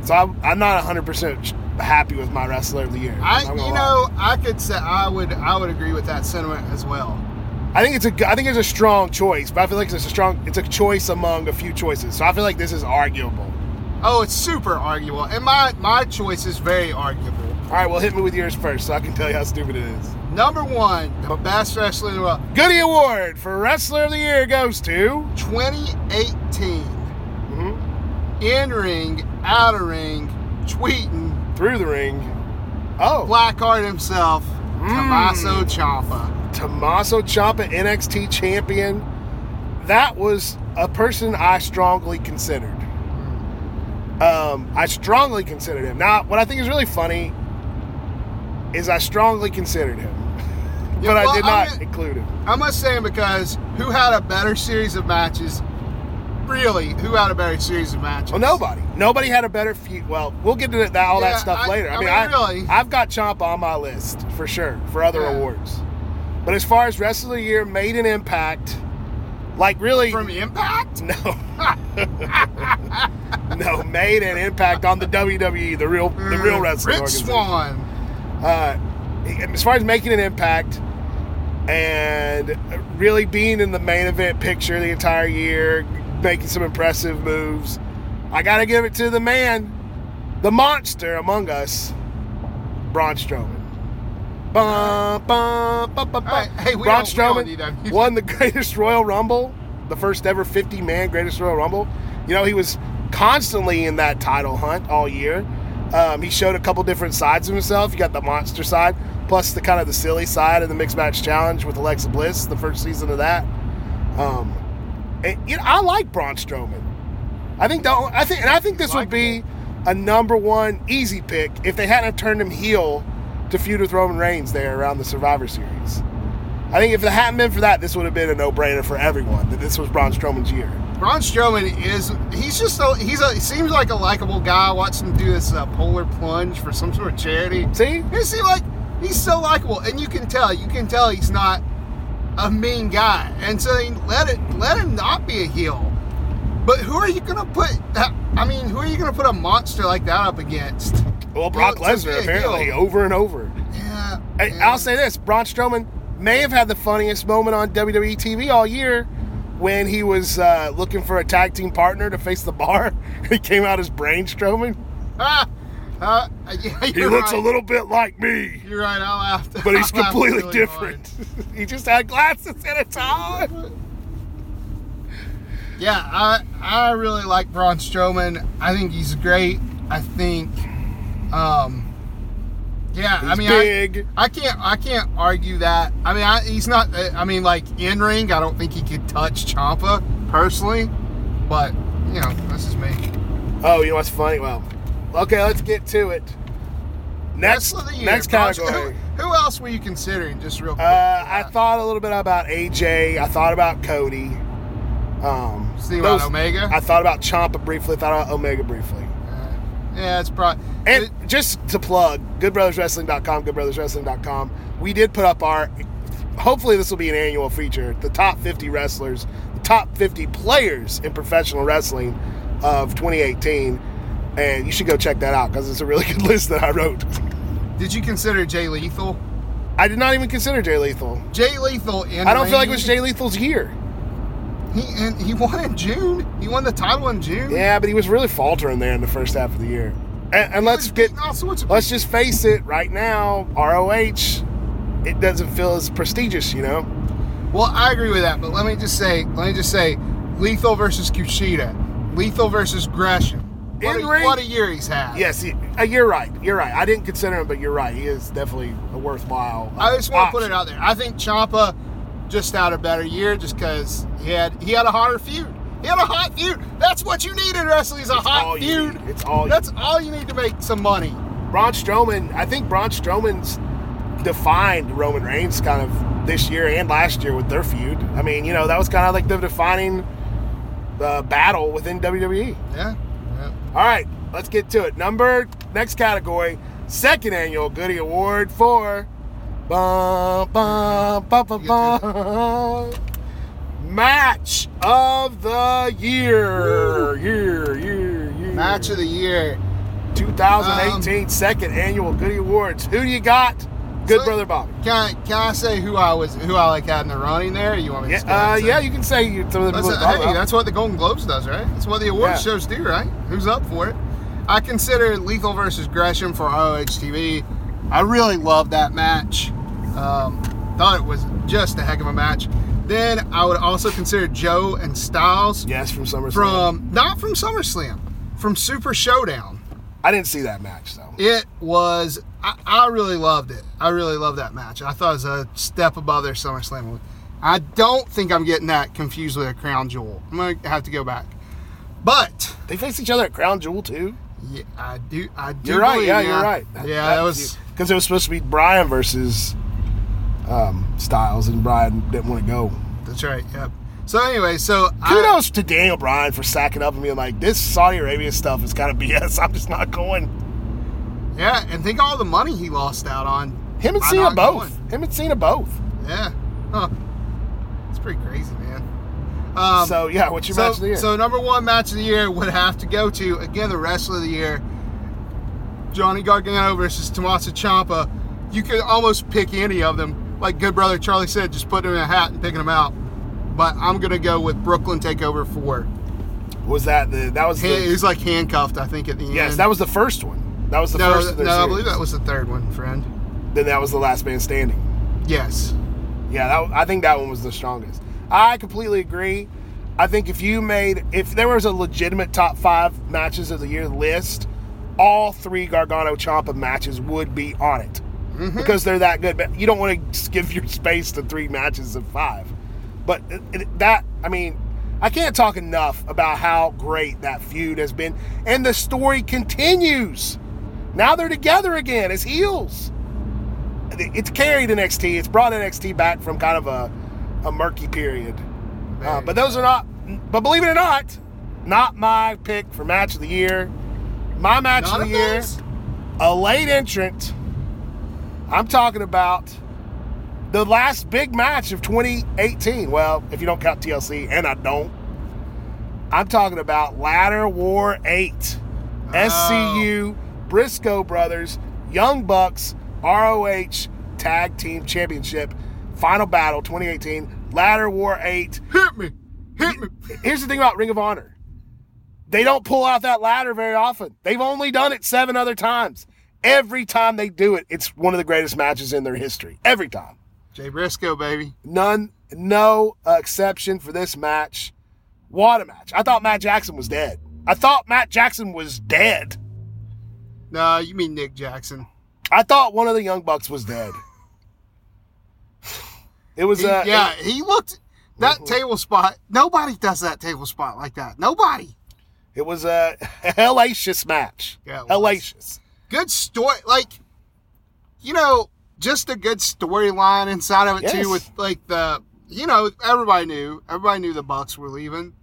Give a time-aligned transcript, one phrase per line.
[0.03, 3.17] So I'm, I'm not 100 percent happy with my wrestler of the year.
[3.21, 4.09] I, you gonna know.
[4.17, 7.19] I could say I would, I would agree with that sentiment as well.
[7.73, 10.05] I think it's a, I think it's a strong choice, but I feel like it's
[10.05, 12.15] a strong, it's a choice among a few choices.
[12.15, 13.53] So I feel like this is arguable.
[14.03, 17.46] Oh, it's super arguable, and my my choice is very arguable.
[17.67, 19.75] All right, well, hit me with yours first, so I can tell you how stupid
[19.75, 20.15] it is.
[20.31, 24.45] Number one, the best wrestler in the world, Goody Award for Wrestler of the Year
[24.45, 25.27] goes to.
[25.35, 26.85] 2018,
[27.51, 28.41] Mhm.
[28.41, 30.29] in ring, out of ring,
[30.65, 32.21] tweeting, Through the ring.
[32.99, 34.43] Oh, Blackheart himself,
[34.79, 34.87] Mm.
[34.95, 36.29] Tommaso Ciampa.
[36.53, 39.03] Tommaso Ciampa, NXT champion.
[39.87, 42.77] That was a person I strongly considered.
[44.21, 45.97] Um, I strongly considered him.
[45.97, 47.33] Now, what I think is really funny
[48.73, 50.13] is I strongly considered him,
[51.01, 52.27] Yeah, but well, I did not gonna- include him.
[52.47, 55.61] I must say because who had a better series of matches?
[56.45, 58.31] Really, who had a better series of matches?
[58.31, 58.81] Well, nobody.
[58.95, 60.07] Nobody had a better feud.
[60.07, 61.89] Well, we'll get to that, all Yeah, that stuff I- later.
[61.89, 62.67] I, I mean, mean, I, really.
[62.69, 65.31] I've got Chomp on my list for sure for other Yeah.
[65.35, 65.79] awards.
[66.45, 68.77] But as far as Wrestler of the Year, made an impact.
[69.57, 71.01] Like really, From Impact?
[71.01, 71.15] No.
[73.57, 77.25] no, made an impact on the WWE, the real the real wrestling Mm, Rich organization.
[77.27, 77.86] Swann.
[78.43, 78.77] Uh,
[79.53, 80.79] as far as making an impact
[81.67, 82.57] and
[82.99, 85.83] really being in the main event picture the entire year,
[86.21, 87.79] making some impressive moves,
[88.31, 89.71] I got to give it to the man,
[90.41, 91.93] the monster among us,
[92.93, 93.53] Braun Strowman.
[94.53, 96.47] Bum, bum, bum, bum, bum.
[96.57, 99.53] Hey, Braun don't- we don't need Strowman won the greatest Royal Rumble,
[99.89, 101.87] the first ever 50 man greatest Royal Rumble.
[102.27, 102.77] You know, he was
[103.11, 105.45] constantly in that title hunt all year.
[105.93, 107.93] Um, he showed a couple different sides of himself.
[107.93, 108.95] You got the monster side,
[109.27, 112.45] plus the kind of the silly side of the mixed match challenge with Alexa Bliss,
[112.45, 113.43] the first season of that.
[114.17, 114.53] Um,
[115.23, 116.83] and, you know, I like Braun Strowman.
[117.59, 119.43] I think the, I think and I think this would be
[119.85, 123.03] a number one easy pick if they hadn't turned him heel
[123.49, 126.03] to feud with Roman Reigns there around the Survivor Series.
[126.71, 128.97] I think if it hadn't been for that, this would have been a no-brainer for
[128.97, 130.69] everyone that this was Braun Strowman's year.
[130.99, 134.71] Braun Strowman is he's just a, he's a he seems like a likable guy.
[134.71, 137.67] Watch him do this uh, polar plunge for some sort of charity.
[137.73, 138.01] See?
[138.01, 138.63] He seems like
[138.99, 141.61] he's so likable, and you can tell you can tell he's not
[142.39, 143.71] a mean guy, and so
[144.07, 145.91] let it let him not be a heel.
[146.65, 147.69] But who are you gonna put?
[148.35, 150.95] I mean, who are you gonna put a monster like that up against?
[151.35, 152.73] Well, Brock Lesnar apparently heel.
[152.73, 153.51] over and over.
[153.71, 154.19] Yeah.
[154.39, 154.67] Hey, yeah.
[154.67, 155.85] I'll say this: Braun Strowman
[156.17, 159.07] may have had the funniest moment on WWE TV all year
[159.59, 162.93] when he was uh, looking for a tag team partner to face the bar.
[163.29, 164.75] he came out as Brain Strowman.
[165.19, 165.47] Ah,
[165.99, 166.27] uh,
[166.61, 167.39] yeah, He looks right.
[167.39, 169.01] a little bit like me, You're right.
[169.01, 169.63] I'll have to.
[169.63, 171.11] but he's completely really different.
[171.55, 173.47] he just had glasses and a tie.
[175.79, 178.47] Yeah, I I really like Braun Strowman.
[178.59, 179.59] I think he's great.
[179.89, 180.49] I think,
[181.31, 181.86] um,
[182.97, 183.19] yeah.
[183.21, 184.07] I mean, I, big.
[184.17, 185.93] I can't I can't argue that.
[186.03, 186.89] I mean, I, he's not.
[186.93, 190.89] I mean, like in ring, I don't think he could touch Ciampa personally,
[191.47, 191.73] but
[192.07, 192.89] you know, this is me.
[193.63, 194.39] Oh, you know what's funny?
[194.39, 194.63] Well,
[195.13, 196.23] okay, let's get to it.
[197.35, 198.93] Next, Wrestler of the year, next category.
[199.15, 200.39] Who, who else were you considering?
[200.41, 200.85] Just real quick.
[200.85, 203.19] Uh, I thought a little bit about AJ.
[203.19, 204.31] I thought about Cody.
[205.21, 206.69] Um, Think about Omega?
[206.71, 207.95] I thought about Ciampa briefly.
[207.95, 209.05] Thought about Omega briefly.
[209.97, 210.63] Yeah, it's probably.
[210.85, 214.51] And just to plug, goodbrotherswrestling.com, goodbrotherswrestling.com.
[214.79, 215.69] We did put up our.
[216.37, 217.95] Hopefully, this will be an annual feature.
[217.99, 219.25] The top 50 wrestlers,
[219.55, 222.13] the top 50 players in professional wrestling
[222.63, 223.79] of 2018,
[224.37, 226.69] and you should go check that out because it's a really good list that I
[226.69, 227.03] wrote.
[227.79, 229.19] Did you consider Jay Lethal?
[229.79, 231.21] I did not even consider Jay Lethal.
[231.31, 233.75] Jay Lethal in I don't feel like it was Jay Lethal's year.
[234.73, 236.25] He and he won in June.
[236.41, 237.49] He won the title in June.
[237.51, 239.93] Yeah, but he was really faltering there in the first half of the year.
[240.33, 242.63] And, and let's get beating all sorts of let's just face it.
[242.65, 244.43] Right now, ROH,
[245.05, 246.85] it doesn't feel as prestigious, you know.
[247.53, 249.97] Well, I agree with that, but let me just say, let me just say,
[250.37, 253.39] Lethal versus Kushida, Lethal versus Gresham.
[253.79, 255.17] What, a, what a year he's had.
[255.17, 256.29] Yes, he- uh, you're right.
[256.43, 256.73] You're right.
[256.73, 257.93] I didn't consider him, but you're right.
[257.95, 259.71] He is definitely a worthwhile.
[259.77, 260.77] uh, I just want to put it out there.
[260.81, 261.75] I think Ciampa
[262.29, 265.53] just had a better year, just because he had he had a hotter feud.
[265.81, 266.59] He had a hot feud.
[266.79, 269.09] That's what you need in wrestling is a It's hot you feud.
[269.09, 271.11] It's all you That's all you need to make some money.
[271.51, 272.33] Braun Strowman.
[272.33, 273.57] I think Braun Strowman's
[274.23, 277.97] defined Roman Reigns kind of this year and last year with their feud.
[278.15, 280.05] I mean, you know, that was kind of like the defining
[280.99, 282.55] uh, battle within WWE.
[282.75, 282.95] Yeah.
[283.37, 283.51] yeah.
[283.69, 284.97] All right, let's get to it.
[284.97, 289.07] Number next category, second annual Goody Award for
[289.67, 292.91] bum, bum, bum, bum, bum,
[293.83, 297.15] match of the year.
[297.17, 298.51] Year, year, year.
[298.53, 299.57] Match of the year.
[300.15, 302.85] 2018 second annual Goody Awards.
[302.85, 303.55] Who do you got?
[304.07, 304.71] Good So- brother Bobby.
[304.83, 307.53] Can I, can I say who I was who I like had in the running
[307.53, 307.75] there?
[307.77, 310.53] You want me to Yeah, uh, yeah, you can say you- of the hey, that's
[310.53, 311.67] what the Golden Globes does, right?
[311.73, 312.37] That's what the award Yeah.
[312.37, 313.07] shows do, right?
[313.29, 313.95] Who's up for it?
[314.47, 317.43] I consider Lethal versus Gresham for ROH TV.
[317.91, 319.51] I really love that match.
[319.97, 320.41] Um,
[320.77, 322.47] thought it was just a heck of a match.
[322.85, 326.33] Then I would also consider Joe and Styles yes from SummerSlam.
[326.33, 327.99] from not from SummerSlam,
[328.37, 329.61] from Super Showdown.
[330.03, 331.13] I didn't see that match though.
[331.17, 333.63] It was I, I really loved it.
[333.79, 334.81] I really loved that match.
[334.81, 336.99] I thought it was a step above their SummerSlam.
[337.41, 340.21] I don't think I'm getting that confused with a Crown Jewel.
[340.31, 341.25] I'm gonna have to go back.
[342.03, 344.15] But They faced each other at Crown Jewel too.
[344.49, 345.27] yeah, I do.
[345.35, 345.71] I do.
[345.71, 346.03] You're right.
[346.03, 346.65] Yeah, you're right.
[346.85, 347.57] Yeah, that was.
[347.73, 349.55] because it was supposed to be Bryan versus
[350.47, 352.71] um, Styles, and Bryan didn't want to go.
[353.05, 353.43] That's right.
[353.53, 353.71] Yep.
[354.05, 357.59] So anyway, so I- Kudos to Daniel Bryan for sacking up and being like, "This
[357.59, 359.39] Saudi Arabia stuff is kind of BS.
[359.41, 360.29] I'm just not going."
[361.37, 363.51] yeah, and think all the money he lost out on.
[363.79, 364.69] Him and Cena both.
[364.71, 364.89] going.
[364.89, 365.69] Him and Cena both.
[366.07, 366.31] Yeah.
[366.71, 366.89] Huh.
[367.89, 368.83] It's pretty crazy, man.
[369.55, 370.97] Um, so yeah, what's your so, match of the year?
[370.97, 374.17] So number one match of the year would have to go to again the wrestler
[374.17, 374.61] of the year,
[375.93, 378.09] Johnny Gargano versus Tommaso Ciampa.
[378.51, 381.97] You could almost pick any of them, like good brother Charlie said, just putting them
[381.97, 382.93] in a hat and picking them out.
[383.55, 385.87] But I'm gonna go with Brooklyn Takeover Four.
[386.65, 389.23] was that the that was He, he the was like handcuffed, I think, at the
[389.23, 389.35] yes end.
[389.35, 390.69] Yes, that was the first one.
[390.69, 391.37] That was the no, first.
[391.37, 393.03] No, their I believe that was the third one, friend.
[393.53, 394.83] Then that was the last man standing.
[395.27, 395.73] Yes.
[396.29, 398.03] Yeah, that, I think that one was the strongest.
[398.29, 399.47] I completely agree.
[399.97, 403.67] I think if you made, if there was a legitimate top five matches of the
[403.67, 404.47] year list,
[404.99, 408.01] all three Gargano Ciampa matches would be on it
[408.55, 409.37] because they're that good.
[409.37, 412.47] But you don't want to give your space to three matches of five.
[413.05, 414.57] But it- it- that, I mean,
[415.01, 418.15] I can't talk enough about how great that feud has been,
[418.45, 420.37] and the story continues.
[420.95, 422.91] Now they're together again as heels.
[423.99, 425.17] it's carried NXT.
[425.17, 426.91] It's brought NXT back from kind of a,
[427.47, 428.35] a murky period.
[429.03, 429.85] Uh, but those are not.
[430.31, 431.17] But believe it or not,
[431.65, 433.71] not my pick for match of the year.
[434.39, 435.61] My match None of the of year, those?
[436.19, 437.33] a late entrant.
[438.49, 439.53] I'm talking about
[440.51, 442.89] the last big match of 2018.
[442.89, 444.91] Well, if you don't count TLC, and I don't.
[446.11, 448.59] I'm talking about Ladder War 8.
[449.09, 449.11] Oh.
[449.11, 450.15] SCU,
[450.47, 451.59] Briscoe Brothers,
[451.91, 453.87] Young Bucks, ROH
[454.17, 455.53] Tag Team Championship,
[455.95, 458.61] Final Battle 2018, Ladder War 8.
[458.71, 459.11] Hit me.
[459.57, 459.87] Hit me.
[460.23, 461.37] Here's the thing about Ring of Honor
[462.29, 464.15] they don't pull out that ladder very often.
[464.23, 466.05] They've only done it seven other times.
[466.47, 469.59] Every time they do it, it's one of the greatest matches in their history.
[469.65, 470.17] Every time.
[470.53, 471.53] Jay Briscoe, baby.
[471.63, 474.73] None, no exception for this match.
[475.29, 475.91] What a match.
[475.93, 477.19] I thought Matt Jackson was dead.
[477.45, 479.35] I thought Matt Jackson was dead.
[480.49, 481.85] No, you mean Nick Jackson.
[482.31, 483.91] I thought one of the Young Bucks was dead.
[486.35, 487.79] It was, He- uh, yeah, he looked
[488.19, 489.17] that table spot.
[489.29, 491.19] Nobody does that table spot like that.
[491.19, 491.75] Nobody.
[492.35, 494.59] it was a hellacious match.
[494.65, 495.59] Yeah, it hellacious.
[495.89, 496.99] Good story, like
[498.01, 500.93] you know, just a good storyline inside of it Yes.
[500.93, 501.09] too.
[501.09, 505.13] With like the, you know, everybody knew, everybody knew the Bucks were leaving,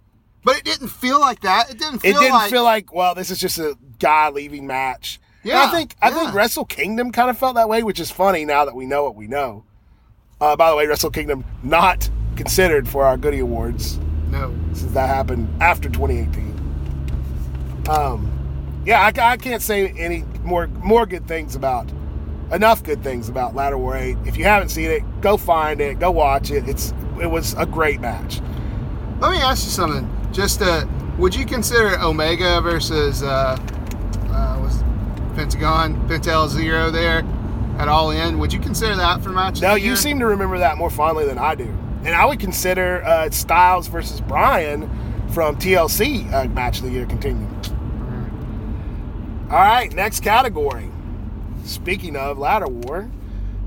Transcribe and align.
but 0.43 0.57
it 0.57 0.65
didn't 0.65 0.89
feel 0.89 1.19
like 1.19 1.41
that. 1.41 1.69
It 1.71 1.79
didn't 1.79 1.95
It 2.03 2.11
feel 2.11 2.19
didn't 2.19 2.33
like 2.33 2.51
feel 2.51 2.63
like, 2.63 2.93
well, 2.93 3.15
this 3.15 3.31
is 3.31 3.39
just 3.39 3.57
a 3.59 3.77
guy 3.99 4.29
leaving 4.29 4.67
match. 4.67 5.19
And 5.43 5.51
Yeah, 5.51 5.63
I 5.63 5.67
think 5.71 5.95
I 6.01 6.11
think. 6.11 6.33
Wrestle 6.33 6.65
Kingdom 6.65 7.11
kind 7.11 7.29
of 7.29 7.37
felt 7.37 7.55
that 7.55 7.69
way, 7.69 7.81
which 7.83 7.99
is 7.99 8.11
funny 8.11 8.43
now 8.45 8.65
that 8.65 8.75
we 8.75 8.85
know 8.85 9.03
what 9.03 9.15
we 9.15 9.27
know. 9.27 9.63
Uh, 10.41 10.55
by 10.55 10.69
the 10.69 10.75
way, 10.75 10.85
Wrestle 10.85 11.11
Kingdom 11.11 11.45
not 11.63 12.09
considered 12.35 12.89
for 12.89 13.05
our 13.05 13.15
Goody 13.15 13.39
Awards 13.39 13.97
no. 14.29 14.53
since 14.73 14.91
that 14.91 15.07
happened 15.07 15.47
after 15.61 15.87
2018. 15.89 17.85
Um, 17.89 18.83
yeah, 18.85 18.99
I, 19.01 19.13
I 19.33 19.37
can't 19.37 19.61
say 19.61 19.87
any 19.97 20.25
more 20.45 20.67
more 20.67 21.05
good 21.05 21.27
things 21.27 21.55
about 21.55 21.91
enough 22.51 22.83
good 22.83 23.03
things 23.03 23.27
about 23.27 23.55
Ladder 23.55 23.77
War 23.77 23.97
8. 23.97 24.17
If 24.25 24.37
you 24.37 24.43
haven't 24.43 24.69
seen 24.69 24.91
it, 24.91 25.03
go 25.21 25.37
find 25.37 25.81
it, 25.81 25.99
go 25.99 26.11
watch 26.11 26.51
it. 26.51 26.67
It's 26.69 26.93
it 27.21 27.27
was 27.27 27.53
a 27.55 27.65
great 27.65 27.99
match. 27.99 28.41
Let 29.19 29.31
me 29.31 29.37
ask 29.37 29.65
you 29.65 29.71
something. 29.71 30.09
Just 30.31 30.61
uh, 30.61 30.85
would 31.17 31.33
you 31.33 31.45
consider 31.45 31.99
Omega 31.99 32.61
versus 32.61 33.23
uh, 33.23 33.57
uh, 34.29 34.59
was 34.61 34.83
Pentagon 35.35 35.95
Penta 36.07 36.27
El 36.27 36.49
Zero 36.49 36.91
there 36.91 37.23
at 37.79 37.87
All 37.87 38.11
In? 38.11 38.37
Would 38.39 38.51
you 38.51 38.59
consider 38.59 38.95
that 38.95 39.21
for 39.23 39.29
match? 39.29 39.61
No, 39.61 39.75
you 39.75 39.87
year? 39.87 39.95
seem 39.95 40.19
to 40.19 40.25
remember 40.25 40.59
that 40.59 40.77
more 40.77 40.89
fondly 40.89 41.25
than 41.25 41.37
I 41.37 41.55
do. 41.55 41.73
And 42.03 42.09
I 42.13 42.25
would 42.25 42.39
consider 42.39 43.03
uh, 43.03 43.29
Styles 43.31 43.87
versus 43.87 44.21
Bryan 44.21 44.83
from 45.29 45.55
TLC 45.55 46.31
uh, 46.31 46.47
match 46.49 46.79
of 46.79 46.85
the 46.85 46.91
year 46.91 47.05
continuing. 47.05 47.49
All 49.49 49.57
right, 49.59 49.93
next 49.93 50.21
category. 50.21 50.89
Speaking 51.65 52.15
of 52.15 52.39
ladder 52.39 52.67
war, 52.67 53.11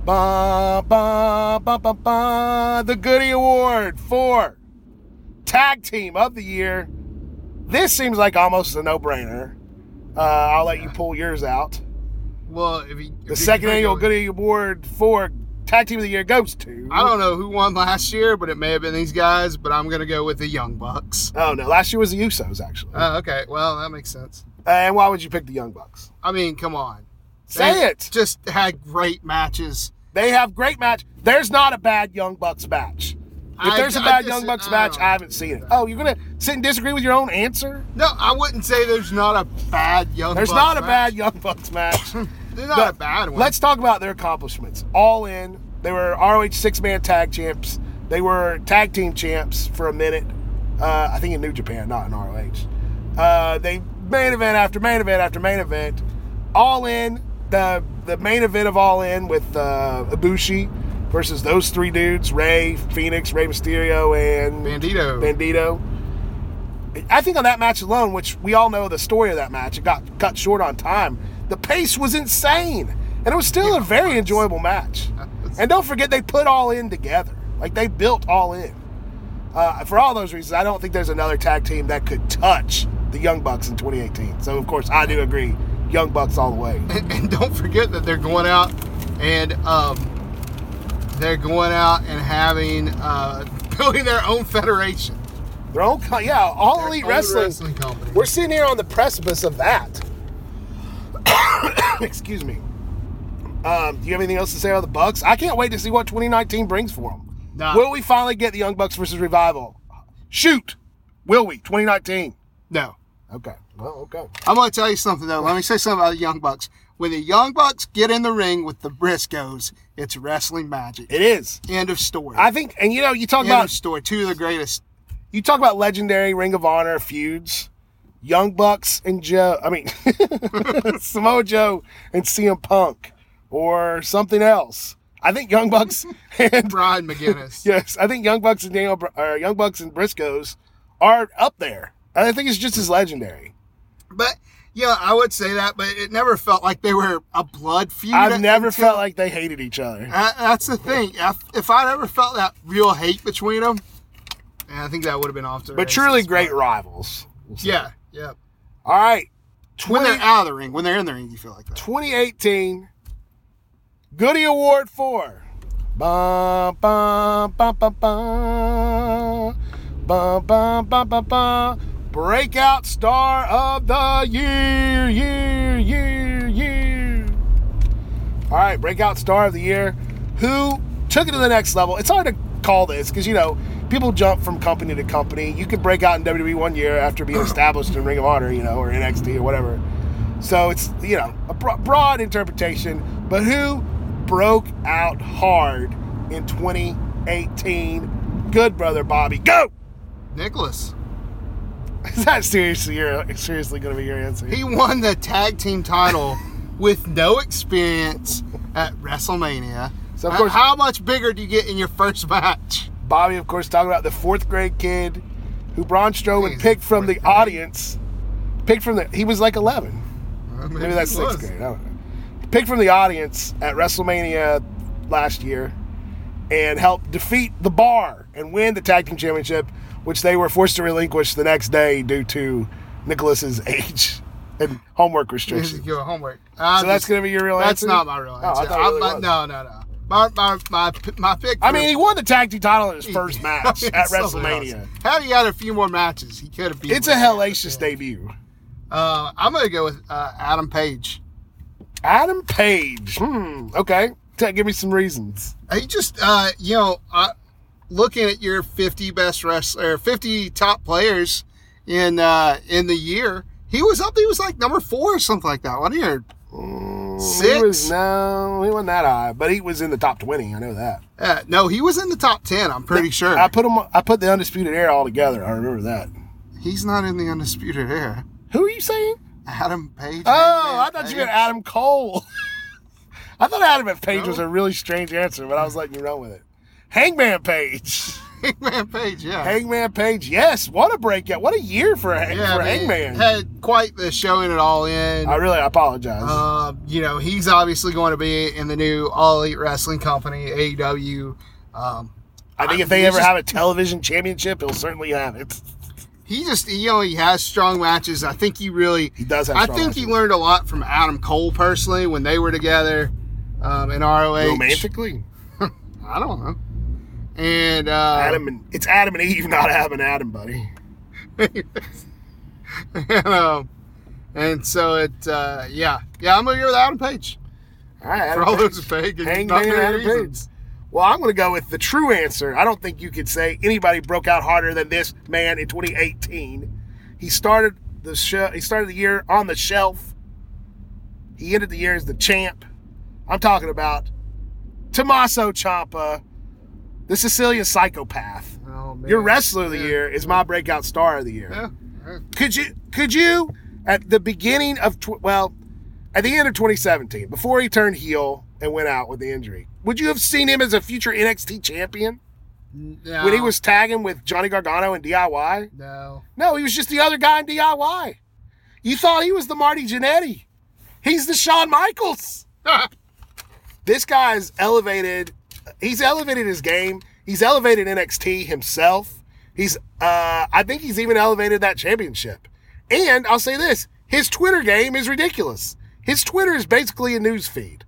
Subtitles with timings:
[0.04, 4.58] ba, ba, ba, ba, ba, the Goodie Award for
[5.44, 6.88] Tag Team of the Year.
[7.66, 9.54] This seems like almost a no-brainer.
[10.16, 11.80] Uh, I'll let you pull yours out.
[12.48, 15.30] Well, if you, The second annual Goodie Award for
[15.66, 16.88] Tag Team of the Year goes to.
[16.90, 19.56] I don't know who won last year, but it may have been these guys.
[19.56, 21.30] But I'm gonna go with the Young Bucks.
[21.36, 22.92] Oh no, last year was the Usos actually.
[22.94, 23.44] Oh, okay.
[23.48, 24.44] Well, that makes sense.
[24.66, 26.10] And why would you pick the Young Bucks?
[26.22, 27.06] I mean, come on.
[27.46, 28.08] Say They it.
[28.12, 29.92] Just had great matches.
[30.12, 31.04] They have great match.
[31.22, 33.16] There's not a bad Young Bucks match.
[33.60, 35.64] If there's a I bad Young Bucks match, don't I haven't seen it.
[35.70, 37.84] Oh, you're gonna sit and disagree with your own answer?
[37.96, 40.36] No, I wouldn't say there's not a bad Young.
[40.36, 40.88] There's Bucks not a match.
[40.88, 42.12] bad Young Bucks match.
[42.54, 43.38] There's not But a bad one.
[43.38, 44.84] Let's talk about their accomplishments.
[44.92, 47.78] All in, they were ROH six man tag champs.
[48.08, 50.24] They were tag team champs for a minute.
[50.80, 53.20] Uh, I think in New Japan, not in ROH.
[53.20, 56.02] Uh, they main event after main event after main event.
[56.54, 60.68] All in the the main event of All In with uh, Ibushi
[61.10, 65.20] versus those three dudes: Rey, Fenix, Rey Mysterio, and Bandido.
[65.20, 65.80] Bandido.
[67.10, 69.78] I think on that match alone, which we all know the story of that match,
[69.78, 71.18] it got cut short on time.
[71.48, 75.08] The pace was insane, and it was still a very enjoyable match.
[75.58, 77.34] And don't forget, they put all in together.
[77.58, 78.72] Like they built all in.
[79.52, 82.86] Uh, for all those reasons, I don't think there's another tag team that could touch
[83.10, 84.40] the Young Bucks in 2018.
[84.42, 85.54] So of course, I do agree,
[85.90, 86.76] Young Bucks all the way.
[86.90, 88.72] and, and don't forget that they're going out
[89.20, 89.96] and um,
[91.16, 93.44] they're going out and having uh,
[93.78, 95.16] building their own federation.
[95.72, 97.44] Their own, co- yeah, all Their elite wrestling.
[97.44, 98.12] wrestling company.
[98.12, 100.00] We're sitting here on the precipice of that.
[102.00, 102.58] Excuse me.
[103.64, 105.22] Um, do you have anything else to say about the Bucks?
[105.22, 107.50] I can't wait to see what 2019 brings for them.
[107.54, 107.76] Nah.
[107.76, 109.80] Will we finally get the Young Bucks versus Revival?
[110.28, 110.76] Shoot,
[111.26, 111.56] will we?
[111.58, 112.34] 2019.
[112.70, 112.96] No,
[113.34, 113.54] Okay.
[113.78, 114.24] Well, okay.
[114.46, 115.40] I'm going to tell you something though.
[115.40, 116.70] Let me say something about the Young Bucks.
[116.96, 121.12] When the Young Bucks get in the ring with the Briscoes, it's wrestling magic.
[121.12, 121.60] It is.
[121.68, 122.36] End of story.
[122.38, 124.02] I think, and you know, you talk End about of story.
[124.02, 124.82] Two of the greatest.
[125.30, 127.70] you talk about legendary Ring of Honor feuds.
[128.20, 129.58] Young Bucks and Joe.
[129.62, 129.86] I mean,
[130.98, 133.12] Samoa Joe and CM Punk,
[133.50, 134.96] or something else.
[135.22, 136.04] I think Young Bucks
[136.38, 137.64] and Brian McGinnis.
[137.66, 140.56] Yes, I think Young Bucks and Daniel, or uh, Young Bucks and Briscoes
[141.00, 141.92] are up there.
[142.14, 143.54] And I think it's just as legendary.
[144.10, 144.36] But
[144.74, 148.14] yeah, I would say that, but it never felt like they were a blood feud.
[148.14, 150.08] I've never until, felt like they hated each other.
[150.12, 151.12] I, that's the thing.
[151.14, 153.78] If, if I'd ever felt that real hate between them,
[154.70, 155.74] I think that would have been off to.
[155.74, 157.26] But truly great rivals.
[157.48, 158.32] We'll yeah, yeah.
[158.84, 159.28] All right.
[159.78, 161.66] 20, when they're out of the ring, when they're in the ring, you feel like
[161.66, 161.76] that.
[161.76, 162.88] 2018
[164.16, 165.44] Goody Award for.
[165.96, 169.56] Bum, bum, bum, bum, bum.
[170.06, 171.80] Bum, bum, bum, bum, bum.
[172.12, 177.26] Breakout Star of the Year, year, year, year.
[178.50, 179.92] All right, Breakout Star of the Year.
[180.38, 181.98] Who took it to the next level?
[181.98, 183.58] It's hard to call this because, you know,
[183.90, 185.52] people jump from company to company.
[185.52, 188.50] You could break out in WWE one year after being established in Ring of Honor,
[188.50, 189.78] you know, or NXT or whatever.
[190.40, 193.02] So it's, you know, a broad interpretation.
[193.28, 193.82] But who
[194.26, 195.92] broke out hard
[196.30, 198.50] in 2018?
[198.50, 199.36] Good brother Bobby.
[199.36, 199.70] Go!
[200.34, 200.94] Nicholas.
[202.16, 204.46] Is that seriously your seriously going to be your answer?
[204.46, 206.36] He won the tag team title
[206.78, 208.42] with no experience
[208.74, 209.90] at WrestleMania.
[210.16, 212.90] So, of course- how much bigger do you get in your first match?
[213.04, 215.22] Bobby, of course, talking about the fourth grade kid
[215.76, 217.24] who Braun Strowman picked from the grade.
[217.24, 217.98] audience.
[218.66, 219.04] Picked from the.
[219.14, 220.02] He was like 11.
[220.70, 221.32] Maybe that's he was.
[221.34, 221.62] sixth grade.
[221.62, 222.48] I don't know.
[222.50, 224.62] Picked from the audience at WrestleMania
[225.08, 225.72] last year
[226.50, 229.66] and helped defeat the Bar and win the tag team championship,
[230.08, 232.66] which they were forced to relinquish the next day due to
[233.04, 234.20] Nicholas's age
[234.58, 235.84] and homework restrictions.
[235.84, 236.40] your homework.
[236.56, 237.88] I'm So that's going to be your real That's answer?
[237.88, 238.72] not my real Oh, answer.
[238.72, 239.22] I'm really was.
[239.22, 239.80] no, no, no.
[240.08, 241.58] My, my, my, my pick.
[241.60, 244.78] I mean, he won the tag team title in his first match at WrestleMania.
[244.80, 244.88] else.
[245.02, 246.92] Had he had a few more matches, he could have beat.
[246.92, 248.30] It's a hellacious debut.
[248.90, 251.20] Uh, I'm gonna go with uh, Adam Page.
[252.02, 253.18] Adam Page.
[253.18, 253.68] Hmm.
[253.74, 254.12] Okay.
[254.38, 255.54] Give me some reasons.
[255.74, 257.32] He just, uh, you know, uh,
[257.90, 261.44] looking at your 50 best wrestler, 50 top players
[261.86, 264.16] in uh, in the year, he was up.
[264.16, 265.78] He was like number four or something like that.
[265.80, 267.56] Wasn't Mm, Six?
[267.56, 270.54] He was, no, he wasn't that high, but he was in the top twenty.
[270.54, 271.02] I know that.
[271.18, 272.70] uh, no, he was in the top 10.
[272.70, 273.36] I'm pretty sure.
[273.38, 273.76] I put him.
[273.92, 275.44] I put the undisputed era all together.
[275.44, 276.08] I remember that.
[276.62, 278.24] He's not in the undisputed era.
[278.52, 279.16] Who are you saying?
[279.46, 280.22] Adam Page.
[280.24, 281.16] Oh, I thought you Page.
[281.18, 282.24] meant Adam Cole.
[283.40, 286.20] I thought Adam Page was a really strange answer, but I was letting you run
[286.20, 286.42] with it.
[286.88, 288.12] Hangman Page.
[288.42, 289.24] Hangman Page.
[289.24, 289.42] Yeah.
[289.44, 290.28] Hangman Page.
[290.28, 290.68] Yes.
[290.68, 291.42] What a breakout.
[291.42, 293.14] What a year for, Hang- yeah, for I mean, Hangman.
[293.16, 295.28] had quite the showing it all in.
[295.28, 296.22] I really apologize.
[296.22, 300.46] Um, you know, he's obviously going to be in the new All Elite Wrestling Company,
[300.46, 301.36] AEW.
[301.74, 302.12] Um,
[302.58, 305.60] I think I- if they ever just- have a television championship, he'll certainly have it.
[306.24, 308.22] he just, you know, he has strong matches.
[308.22, 309.56] I think he really, He does have.
[309.56, 313.10] I think he learned a lot from Adam Cole personally when they were together
[313.62, 314.46] um, in ROH.
[314.46, 315.24] romantically.
[315.60, 316.54] I don't know.
[317.38, 320.70] And uh, Adam and it's Adam and Eve, not Adam and Adam, buddy.
[322.94, 323.68] and, um,
[324.34, 327.38] and so it, uh, yeah, yeah, I'm gonna go with Adam Page
[328.04, 328.74] All right, for all Page.
[328.74, 330.46] those vague and Hangman not and very Adam reasons.
[330.48, 330.54] Page.
[330.90, 332.56] Well, I'm going to go with the true answer.
[332.56, 336.80] I don't think you could say anybody broke out harder than this man in 2018.
[337.18, 338.50] He started the show.
[338.52, 340.14] He started the year on the shelf.
[341.36, 342.64] He ended the year as the champ.
[343.28, 344.10] I'm talking about
[344.92, 346.22] Tommaso Ciampa,
[347.08, 348.58] the Sicilian psychopath.
[348.68, 349.08] Oh, man.
[349.08, 349.84] Your wrestler of the Yeah.
[349.84, 351.50] year is my breakout star of the year.
[351.52, 351.68] Yeah.
[352.06, 352.18] yeah.
[352.36, 353.52] Could you could you
[353.86, 355.52] at the beginning of tw- well,
[356.14, 359.68] at the end of 2017, before he turned heel and went out with the injury,
[359.84, 362.20] would you have seen him as a future NXT champion
[362.72, 365.70] No, when he was tagging with Johnny Gargano and DIY?
[365.76, 366.22] no.
[366.36, 368.14] No, he was just the other guy in DIY.
[368.82, 370.44] You thought he was the Marty Jannetty.
[371.02, 372.46] He's the Shawn Michaels.
[373.84, 375.32] This guy's elevated.
[375.80, 377.00] He's elevated his game.
[377.24, 379.22] He's elevated NXT himself.
[379.54, 382.48] He's, uh, I think he's even elevated that championship.
[382.90, 385.76] And I'll say this: his Twitter game is ridiculous.
[386.02, 387.84] His Twitter is basically a news feed.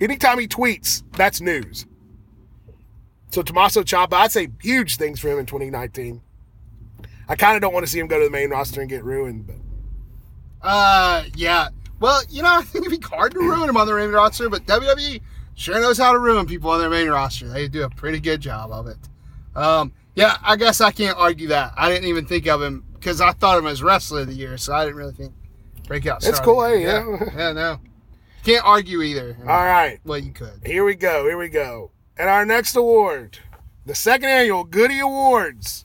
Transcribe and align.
Anytime 0.00 0.38
he 0.38 0.48
tweets, 0.48 1.02
that's 1.12 1.40
news. 1.40 1.86
So 3.30 3.42
Tommaso 3.42 3.82
Ciampa, 3.82 4.14
I'd 4.14 4.32
say 4.32 4.48
huge 4.62 4.96
things 4.96 5.20
for 5.20 5.28
him 5.28 5.38
in 5.38 5.46
2019. 5.46 6.22
I 7.28 7.36
kind 7.36 7.56
of 7.56 7.60
don't 7.62 7.74
want 7.74 7.84
to 7.84 7.92
see 7.92 7.98
him 7.98 8.06
go 8.06 8.18
to 8.18 8.24
the 8.24 8.30
main 8.30 8.50
roster 8.50 8.80
and 8.80 8.88
get 8.88 9.04
ruined, 9.04 9.46
but 9.46 9.56
Uh, 10.62 11.24
yeah. 11.36 11.68
Well, 12.00 12.22
you 12.30 12.42
know, 12.42 12.48
I 12.58 12.62
think 12.62 12.86
it'd 12.86 13.00
be 13.00 13.06
hard 13.06 13.32
to 13.32 13.38
ruin 13.38 13.68
him 13.68 13.76
on 13.76 13.86
the 13.86 13.94
main 13.94 14.10
roster, 14.10 14.48
but 14.48 14.64
WWE 14.66 15.20
sure 15.58 15.80
knows 15.80 15.98
how 15.98 16.12
to 16.12 16.18
ruin 16.18 16.46
people 16.46 16.70
on 16.70 16.80
their 16.80 16.88
main 16.88 17.08
roster. 17.08 17.48
They 17.48 17.68
do 17.68 17.82
a 17.82 17.90
pretty 17.90 18.20
good 18.20 18.40
job 18.40 18.70
of 18.70 18.86
it. 18.86 18.96
Um, 19.54 19.92
yeah, 20.14 20.36
I 20.42 20.56
guess 20.56 20.80
I 20.80 20.90
can't 20.92 21.18
argue 21.18 21.48
that. 21.48 21.72
I 21.76 21.88
didn't 21.90 22.08
even 22.08 22.26
think 22.26 22.46
of 22.46 22.62
him 22.62 22.84
because 22.94 23.20
I 23.20 23.32
thought 23.32 23.58
of 23.58 23.64
him 23.64 23.70
as 23.70 23.82
wrestler 23.82 24.20
of 24.20 24.28
the 24.28 24.34
year, 24.34 24.56
so 24.56 24.72
I 24.72 24.84
didn't 24.84 24.96
really 24.96 25.12
think 25.12 25.32
breakout. 25.86 26.24
It's 26.24 26.40
cool, 26.40 26.64
hey, 26.64 26.82
yeah. 26.82 27.04
yeah, 27.36 27.52
no, 27.52 27.80
can't 28.44 28.64
argue 28.64 29.02
either. 29.02 29.36
all 29.42 29.46
right. 29.64 29.98
Well, 30.04 30.18
you 30.18 30.32
could. 30.32 30.60
Here 30.64 30.84
we 30.84 30.94
go. 30.94 31.24
Here 31.24 31.36
we 31.38 31.48
go. 31.48 31.90
And 32.16 32.28
our 32.28 32.44
next 32.46 32.74
award, 32.76 33.38
the 33.86 33.94
second 33.94 34.28
annual 34.30 34.64
Goody 34.64 35.00
Awards. 35.00 35.84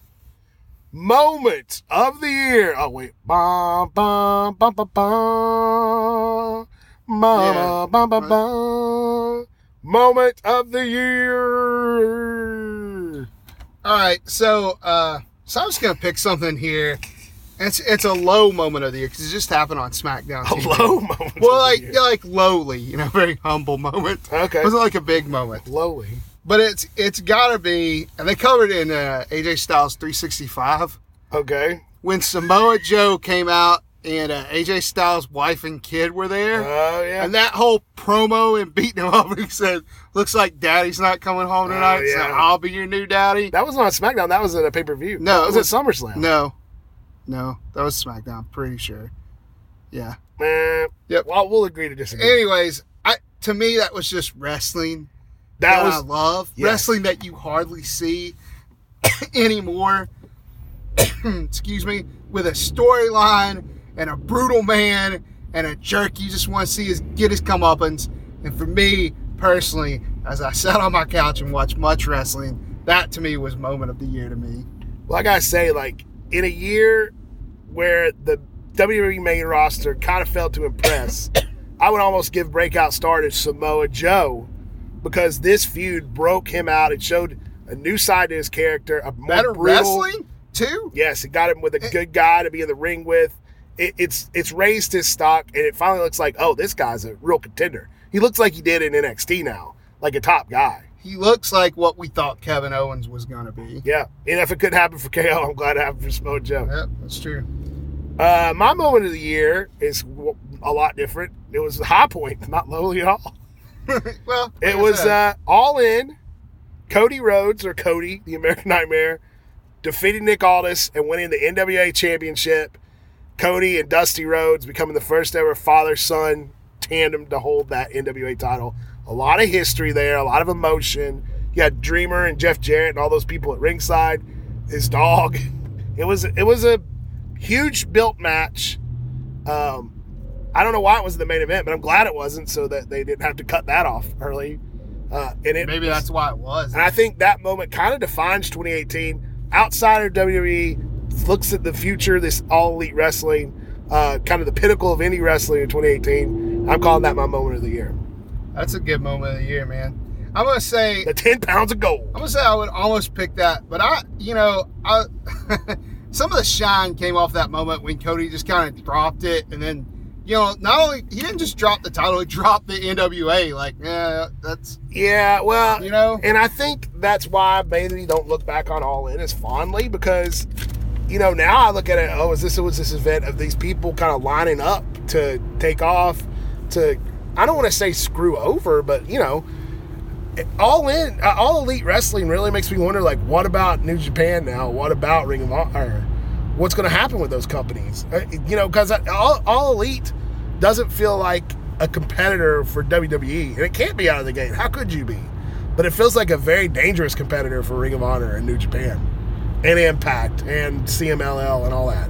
Moment 0.96 1.82
of 1.90 2.22
the 2.22 2.30
year. 2.30 2.76
Oh 2.78 2.88
wait. 2.90 3.14
Bum, 3.26 3.90
bum, 3.96 4.54
bum, 4.54 4.74
bum, 4.76 4.90
bum. 4.94 6.68
Mama, 7.08 7.54
Yeah. 7.54 7.88
bum, 7.90 8.10
bum, 8.10 8.30
bum. 8.30 9.23
Moment 9.86 10.42
of 10.46 10.72
the 10.72 10.86
year. 10.88 11.44
All 13.86 13.98
right, 13.98 14.20
so 14.24 14.80
uh, 14.82 15.20
so 15.44 15.60
I'm 15.62 15.68
just 15.68 15.82
gonna 15.82 15.96
pick 15.96 16.18
something 16.18 16.56
here. 16.58 16.98
It's 17.60 17.82
it's 17.82 18.06
a 18.06 18.14
low 18.14 18.54
moment 18.54 18.86
of 18.86 18.94
the 18.94 19.00
year 19.00 19.10
because 19.10 19.28
it 19.28 19.32
just 19.32 19.50
happened 19.50 19.82
on 19.82 19.92
SmackDown. 19.92 20.50
A 20.52 20.56
low 20.82 21.02
moment. 21.02 21.34
Well, 21.42 21.58
like 21.60 21.84
like 21.94 22.24
lowly, 22.24 22.80
you 22.80 22.96
know, 22.96 23.08
very 23.14 23.36
humble 23.44 23.78
moment. 23.78 24.22
Okay. 24.32 24.62
It 24.62 24.64
wasn't 24.64 24.82
like 24.84 24.96
a 24.96 25.02
big 25.02 25.28
moment, 25.28 25.68
lowly. 25.68 26.08
but 26.46 26.62
it's 26.62 26.88
it's 26.96 27.20
gotta 27.20 27.60
be, 27.60 28.08
and 28.18 28.26
they 28.28 28.36
covered 28.36 28.72
it 28.72 28.78
in 28.88 28.92
uh, 28.92 29.26
AJ 29.32 29.60
Styles 29.60 29.96
365 29.98 30.98
Okay. 31.34 31.82
when 32.02 32.22
Samoa 32.22 32.80
Joe 32.80 33.18
came 33.18 33.50
out 33.50 33.84
and 34.06 34.32
uh, 34.32 34.46
AJ 34.46 34.84
Styles' 34.84 35.30
wife 35.30 35.64
and 35.66 35.84
kid 35.84 36.12
were 36.14 36.28
there. 36.30 36.64
Oh 36.64 37.02
yeah. 37.04 37.26
And 37.26 37.34
that 37.36 37.52
whole 37.54 37.84
promo 38.04 38.62
and 38.62 38.74
beating 38.74 39.04
him 39.04 39.14
up, 39.14 39.38
he 39.38 39.48
said, 39.50 39.82
"Looks 40.14 40.36
like 40.36 40.60
Daddy's 40.60 41.00
not 41.00 41.22
coming 41.22 41.48
home 41.48 41.68
Oh, 41.72 41.74
tonight, 41.74 42.00
so 42.00 42.18
yeah. 42.18 42.32
I'll 42.34 42.58
be 42.58 42.72
your 42.72 42.86
new 42.86 43.06
daddy." 43.06 43.50
that 43.52 43.66
was 43.66 43.76
not 43.76 43.92
SmackDown. 43.94 44.30
That 44.30 44.42
was 44.42 44.56
at 44.56 44.66
a 44.66 44.72
pay 44.72 44.84
per 44.84 44.96
view. 44.96 45.20
No, 45.20 45.44
it 45.44 45.48
was, 45.48 45.56
it 45.56 45.60
at 45.76 45.86
SummerSlam. 45.86 46.16
No, 46.18 46.54
no, 47.28 47.58
that 47.74 47.84
was 47.84 48.02
SmackDown. 48.04 48.50
Pretty 48.52 48.78
sure. 48.78 49.12
Yeah. 49.92 50.16
Eh, 50.42 50.88
Yep. 51.08 51.26
Well, 51.28 51.48
we'll 51.50 51.66
agree 51.66 51.88
to 51.90 51.96
disagree. 51.96 52.30
Anyways, 52.32 52.84
I 53.06 53.16
to 53.42 53.54
me 53.54 53.78
that 53.78 53.94
was 53.94 54.10
just 54.10 54.34
wrestling. 54.36 55.10
that 55.60 55.78
that 55.78 55.84
was 55.84 55.96
I 55.96 56.00
love 56.00 56.52
yes. 56.56 56.66
wrestling 56.66 57.02
that 57.04 57.24
you 57.24 57.36
hardly 57.36 57.84
see 57.84 58.34
anymore. 59.36 60.10
Excuse 61.26 61.86
me, 61.86 62.04
with 62.32 62.48
a 62.48 62.52
storyline 62.52 63.64
and 63.98 64.10
a 64.10 64.16
brutal 64.18 64.64
man 64.64 65.24
and 65.54 65.68
a 65.68 65.76
jerk 65.76 66.20
you 66.20 66.30
just 66.30 66.48
want 66.48 66.68
to 66.68 66.74
see 66.74 66.86
his 66.86 67.02
get 67.16 67.32
his 67.32 67.42
comeuppance. 67.42 68.10
And 68.44 68.58
for 68.58 68.66
me 68.66 69.14
personally, 69.38 70.02
as 70.26 70.42
I 70.42 70.52
sat 70.52 70.78
on 70.78 70.92
my 70.92 71.06
couch 71.06 71.42
and 71.42 71.52
watched 71.52 71.78
much 71.78 72.08
wrestling, 72.08 72.80
that 72.86 73.12
to 73.14 73.22
me 73.22 73.38
was 73.38 73.56
moment 73.56 73.92
of 73.92 74.00
the 74.00 74.06
year 74.06 74.30
to 74.30 74.36
me. 74.36 74.66
Well, 75.08 75.20
I 75.20 75.24
gotta 75.24 75.42
say, 75.42 75.72
like 75.72 76.06
in 76.32 76.44
a 76.44 76.48
year 76.50 77.14
where 77.72 78.12
the 78.12 78.40
WWE 78.74 79.22
main 79.22 79.46
roster 79.46 79.96
kind 79.96 80.22
of 80.22 80.30
failed 80.30 80.54
to 80.56 80.66
impress, 80.66 81.30
I 81.80 81.90
would 81.90 82.02
almost 82.02 82.32
give 82.32 82.52
breakout 82.52 82.94
star 82.94 83.22
to 83.22 83.30
Samoa 83.32 83.88
Joe 83.88 84.48
because 85.04 85.42
this 85.42 85.66
feud 85.66 86.14
broke 86.14 86.48
him 86.48 86.68
out. 86.70 86.92
It 86.92 87.04
showed 87.04 87.40
a 87.68 87.76
new 87.76 87.98
side 87.98 88.30
to 88.30 88.36
his 88.36 88.50
character, 88.50 89.00
a 89.00 89.12
more 89.12 89.28
Better 89.28 89.54
brutal. 89.54 89.64
wrestling 90.02 90.28
too. 90.54 90.92
Yes, 90.96 91.24
it 91.24 91.30
got 91.30 91.50
him 91.50 91.62
with 91.62 91.76
a 91.76 91.80
good 91.80 92.14
guy 92.14 92.44
to 92.44 92.50
be 92.52 92.62
in 92.62 92.68
the 92.68 92.76
ring 92.76 93.04
with. 93.04 93.40
It, 93.78 93.96
it's 93.98 94.30
it's 94.34 94.52
raised 94.52 94.92
his 94.92 95.08
stock, 95.08 95.48
and 95.48 95.66
it 95.66 95.76
finally 95.76 96.02
looks 96.02 96.20
like, 96.20 96.36
oh, 96.40 96.54
this 96.56 96.74
guy's 96.74 97.06
a 97.06 97.16
real 97.16 97.40
contender. 97.40 97.90
He 98.12 98.20
looks 98.20 98.38
like 98.40 98.54
he 98.54 98.62
did 98.62 98.82
in 98.82 98.94
NXT 98.94 99.44
now, 99.44 99.76
like 100.02 100.16
a 100.16 100.22
top 100.22 100.50
guy. 100.50 100.86
He 100.98 101.18
looks 101.18 101.52
like 101.52 101.76
what 101.76 101.98
we 101.98 102.08
thought 102.08 102.40
Kevin 102.40 102.72
Owens 102.72 103.10
was 103.10 103.26
gonna 103.26 103.52
be. 103.52 103.82
Yeah, 103.84 104.06
and 104.28 104.40
if 104.40 104.52
it 104.52 104.60
couldn't 104.60 104.78
happen 104.78 104.98
for 104.98 105.10
KO, 105.10 105.44
I'm 105.50 105.54
glad 105.54 105.78
it 105.78 105.82
happened 105.82 106.04
for 106.04 106.12
Samoa 106.12 106.40
Joe. 106.40 106.68
Yep, 106.72 106.90
that's 107.02 107.20
true. 107.20 107.46
Uh, 108.20 108.54
my 108.56 108.74
moment 108.74 109.06
of 109.06 109.12
the 109.12 109.20
year 109.20 109.70
is 109.80 110.04
a 110.62 110.72
lot 110.72 110.96
different. 110.96 111.34
It 111.52 111.60
was 111.60 111.78
the 111.78 111.86
high 111.86 112.08
point, 112.08 112.48
not 112.50 112.70
lowly 112.70 113.02
at 113.02 113.08
all. 113.08 113.36
well, 114.26 114.54
It 114.62 114.78
was 114.78 115.00
uh, 115.02 115.34
all 115.48 115.80
in. 115.80 116.18
Cody 116.90 117.20
Rhodes 117.20 117.66
or 117.66 117.74
Cody, 117.74 118.22
the 118.26 118.36
American 118.36 118.70
Nightmare, 118.70 119.20
defeating 119.82 120.26
Nick 120.26 120.44
Aldis 120.44 120.92
and 120.94 121.08
winning 121.08 121.32
the 121.32 121.40
NWA 121.40 121.94
Championship. 121.94 122.78
Cody 123.38 123.80
and 123.80 123.90
Dusty 123.90 124.26
Rhodes 124.26 124.66
becoming 124.66 124.94
the 124.96 125.02
first 125.02 125.36
ever 125.36 125.56
father 125.56 125.96
son 125.96 126.52
tandem 126.80 127.26
to 127.28 127.40
hold 127.40 127.70
that 127.70 127.92
NWA 127.92 128.38
title. 128.38 128.76
A 129.08 129.14
lot 129.14 129.42
of 129.42 129.50
history 129.50 129.92
there, 129.92 130.18
a 130.18 130.24
lot 130.24 130.42
of 130.42 130.48
emotion. 130.50 131.24
You 131.54 131.62
had 131.64 131.82
Dreamer 131.82 132.26
and 132.26 132.40
Jeff 132.40 132.60
Jarrett 132.60 132.92
and 132.92 133.00
all 133.00 133.10
those 133.10 133.26
people 133.26 133.54
at 133.54 133.60
ringside. 133.60 134.22
His 134.70 134.88
dog. 134.90 135.38
It 135.96 136.06
was 136.06 136.26
it 136.26 136.42
was 136.42 136.66
a 136.66 136.80
huge 137.38 137.92
built 137.94 138.20
match. 138.20 138.80
Um, 139.46 139.94
I 140.56 140.64
don't 140.64 140.74
know 140.74 140.82
why 140.82 140.98
it 140.98 141.04
was 141.04 141.20
the 141.20 141.26
main 141.28 141.44
event, 141.44 141.66
but 141.66 141.72
I'm 141.72 141.82
glad 141.82 142.08
it 142.08 142.16
wasn't, 142.16 142.50
so 142.50 142.68
that 142.68 142.90
they 142.90 143.04
didn't 143.04 143.22
have 143.22 143.36
to 143.36 143.44
cut 143.44 143.68
that 143.68 143.86
off 143.86 144.08
early. 144.20 144.60
Uh, 145.12 145.34
and 145.46 145.56
it 145.56 145.68
maybe 145.68 145.86
was- 145.88 145.96
that's 145.98 146.10
why 146.10 146.32
it 146.32 146.38
was. 146.40 146.74
and 146.74 146.82
I 146.82 146.90
think 146.90 147.20
that 147.20 147.42
moment 147.42 147.72
kind 147.72 147.94
of 147.94 148.00
defines 148.00 148.50
2018. 148.50 149.24
Outsider 149.54 150.10
WWE 150.10 150.80
looks 151.28 151.54
at 151.54 151.64
the 151.64 151.74
future, 151.74 152.20
this 152.20 152.44
all 152.50 152.74
elite 152.74 152.96
wrestling, 152.96 153.54
uh, 153.92 154.20
kind 154.26 154.42
of 154.42 154.46
the 154.46 154.54
pinnacle 154.54 154.92
of 154.92 155.02
any 155.02 155.20
wrestling 155.20 155.62
in 155.64 155.70
2018. 155.70 156.70
I'm 156.70 156.82
calling 156.82 157.04
that 157.04 157.16
my 157.16 157.26
moment 157.26 157.58
of 157.58 157.62
the 157.62 157.70
year. 157.70 157.96
That's 158.54 158.74
a 158.74 158.80
good 158.80 159.02
moment 159.02 159.34
of 159.34 159.40
the 159.40 159.46
year, 159.46 159.66
man. 159.66 160.00
I'm 160.36 160.46
gonna 160.46 160.62
say 160.62 161.04
The 161.04 161.14
10 161.14 161.42
pounds 161.42 161.72
of 161.72 161.80
gold. 161.80 162.08
I'm 162.08 162.14
gonna 162.22 162.28
say 162.28 162.42
I 162.42 162.56
would 162.56 162.70
almost 162.70 163.14
pick 163.14 163.36
that, 163.36 163.70
but 163.70 163.82
I, 163.82 164.02
you 164.18 164.34
know, 164.34 164.68
I 164.84 165.04
some 166.12 166.32
of 166.32 166.38
the 166.38 166.44
shine 166.44 166.96
came 166.96 167.16
off 167.18 167.34
that 167.34 167.52
moment 167.52 167.84
when 167.84 168.00
Cody 168.00 168.30
just 168.30 168.48
kind 168.48 168.70
of 168.70 168.84
dropped 168.84 169.24
it, 169.24 169.46
and 169.52 169.62
then, 169.62 169.86
you 170.26 170.36
know, 170.36 170.56
not 170.60 170.80
only 170.80 171.04
he 171.12 171.22
didn't 171.22 171.38
just 171.40 171.58
drop 171.58 171.84
the 171.84 171.92
title, 171.92 172.20
he 172.20 172.26
dropped 172.26 172.68
the 172.68 172.80
NWA. 172.80 173.54
Like, 173.54 173.76
yeah, 173.82 174.30
that's 174.42 174.80
Yeah, 174.90 175.42
well, 175.42 175.84
you 175.84 175.92
know, 175.92 176.20
And 176.24 176.38
I 176.38 176.48
think 176.48 176.90
that's 176.96 177.28
why 177.28 177.64
maybe 177.68 178.06
don't 178.06 178.28
look 178.28 178.46
back 178.46 178.72
on 178.72 178.82
All 178.82 179.08
In 179.08 179.20
as 179.20 179.34
fondly 179.34 179.88
because, 179.88 180.48
you 181.14 181.20
know, 181.20 181.32
now 181.32 181.68
I 181.68 181.70
look 181.70 181.90
at 181.90 182.00
it. 182.00 182.10
Oh, 182.12 182.32
is 182.32 182.42
this 182.42 182.58
was 182.58 182.76
this 182.76 182.92
event 182.92 183.26
of 183.26 183.38
these 183.38 183.54
people 183.54 183.94
kind 183.94 184.12
of 184.12 184.24
lining 184.24 184.60
up 184.60 184.84
to 185.10 185.40
take 185.60 185.84
off 185.84 186.24
to? 186.72 187.00
I 187.38 187.46
don't 187.46 187.56
want 187.56 187.68
to 187.68 187.72
say 187.72 187.92
screw 187.92 188.36
over, 188.36 188.82
but 188.82 189.08
you 189.08 189.20
know, 189.20 189.46
All 190.58 190.90
In, 190.90 191.22
uh, 191.22 191.36
All 191.38 191.62
Elite 191.62 191.86
Wrestling 191.86 192.30
really 192.30 192.50
makes 192.50 192.72
me 192.72 192.80
wonder. 192.80 193.00
Like, 193.00 193.20
what 193.20 193.46
about 193.46 193.86
New 193.86 193.96
Japan 193.96 194.44
now? 194.44 194.72
What 194.72 194.92
about 194.92 195.28
Ring 195.28 195.44
of 195.44 195.52
Honor? 195.52 196.02
What's 196.58 196.74
going 196.74 196.90
to 196.90 196.96
happen 196.96 197.20
with 197.20 197.30
those 197.30 197.46
companies? 197.46 198.08
Uh, 198.12 198.26
you 198.48 198.56
know, 198.56 198.68
because 198.68 198.92
all, 198.92 199.44
all 199.46 199.74
Elite 199.74 200.12
doesn't 200.60 200.90
feel 200.92 201.16
like 201.20 201.44
a 201.80 201.88
competitor 201.88 202.64
for 202.64 202.84
WWE, 202.84 203.50
and 203.50 203.60
it 203.60 203.74
can't 203.76 203.96
be 203.96 204.10
out 204.10 204.20
of 204.20 204.26
the 204.26 204.34
gate. 204.34 204.56
How 204.56 204.68
could 204.68 204.92
you 204.92 205.06
be? 205.06 205.20
But 205.76 205.86
it 205.86 205.94
feels 205.94 206.16
like 206.16 206.32
a 206.32 206.38
very 206.38 206.68
dangerous 206.68 207.14
competitor 207.14 207.62
for 207.62 207.76
Ring 207.76 207.94
of 207.94 208.02
Honor 208.02 208.36
and 208.36 208.48
New 208.48 208.58
Japan, 208.58 209.00
and 209.64 209.80
Impact 209.80 210.42
and 210.44 210.82
CMLL 210.82 211.66
and 211.66 211.74
all 211.74 211.88
that. 211.88 212.10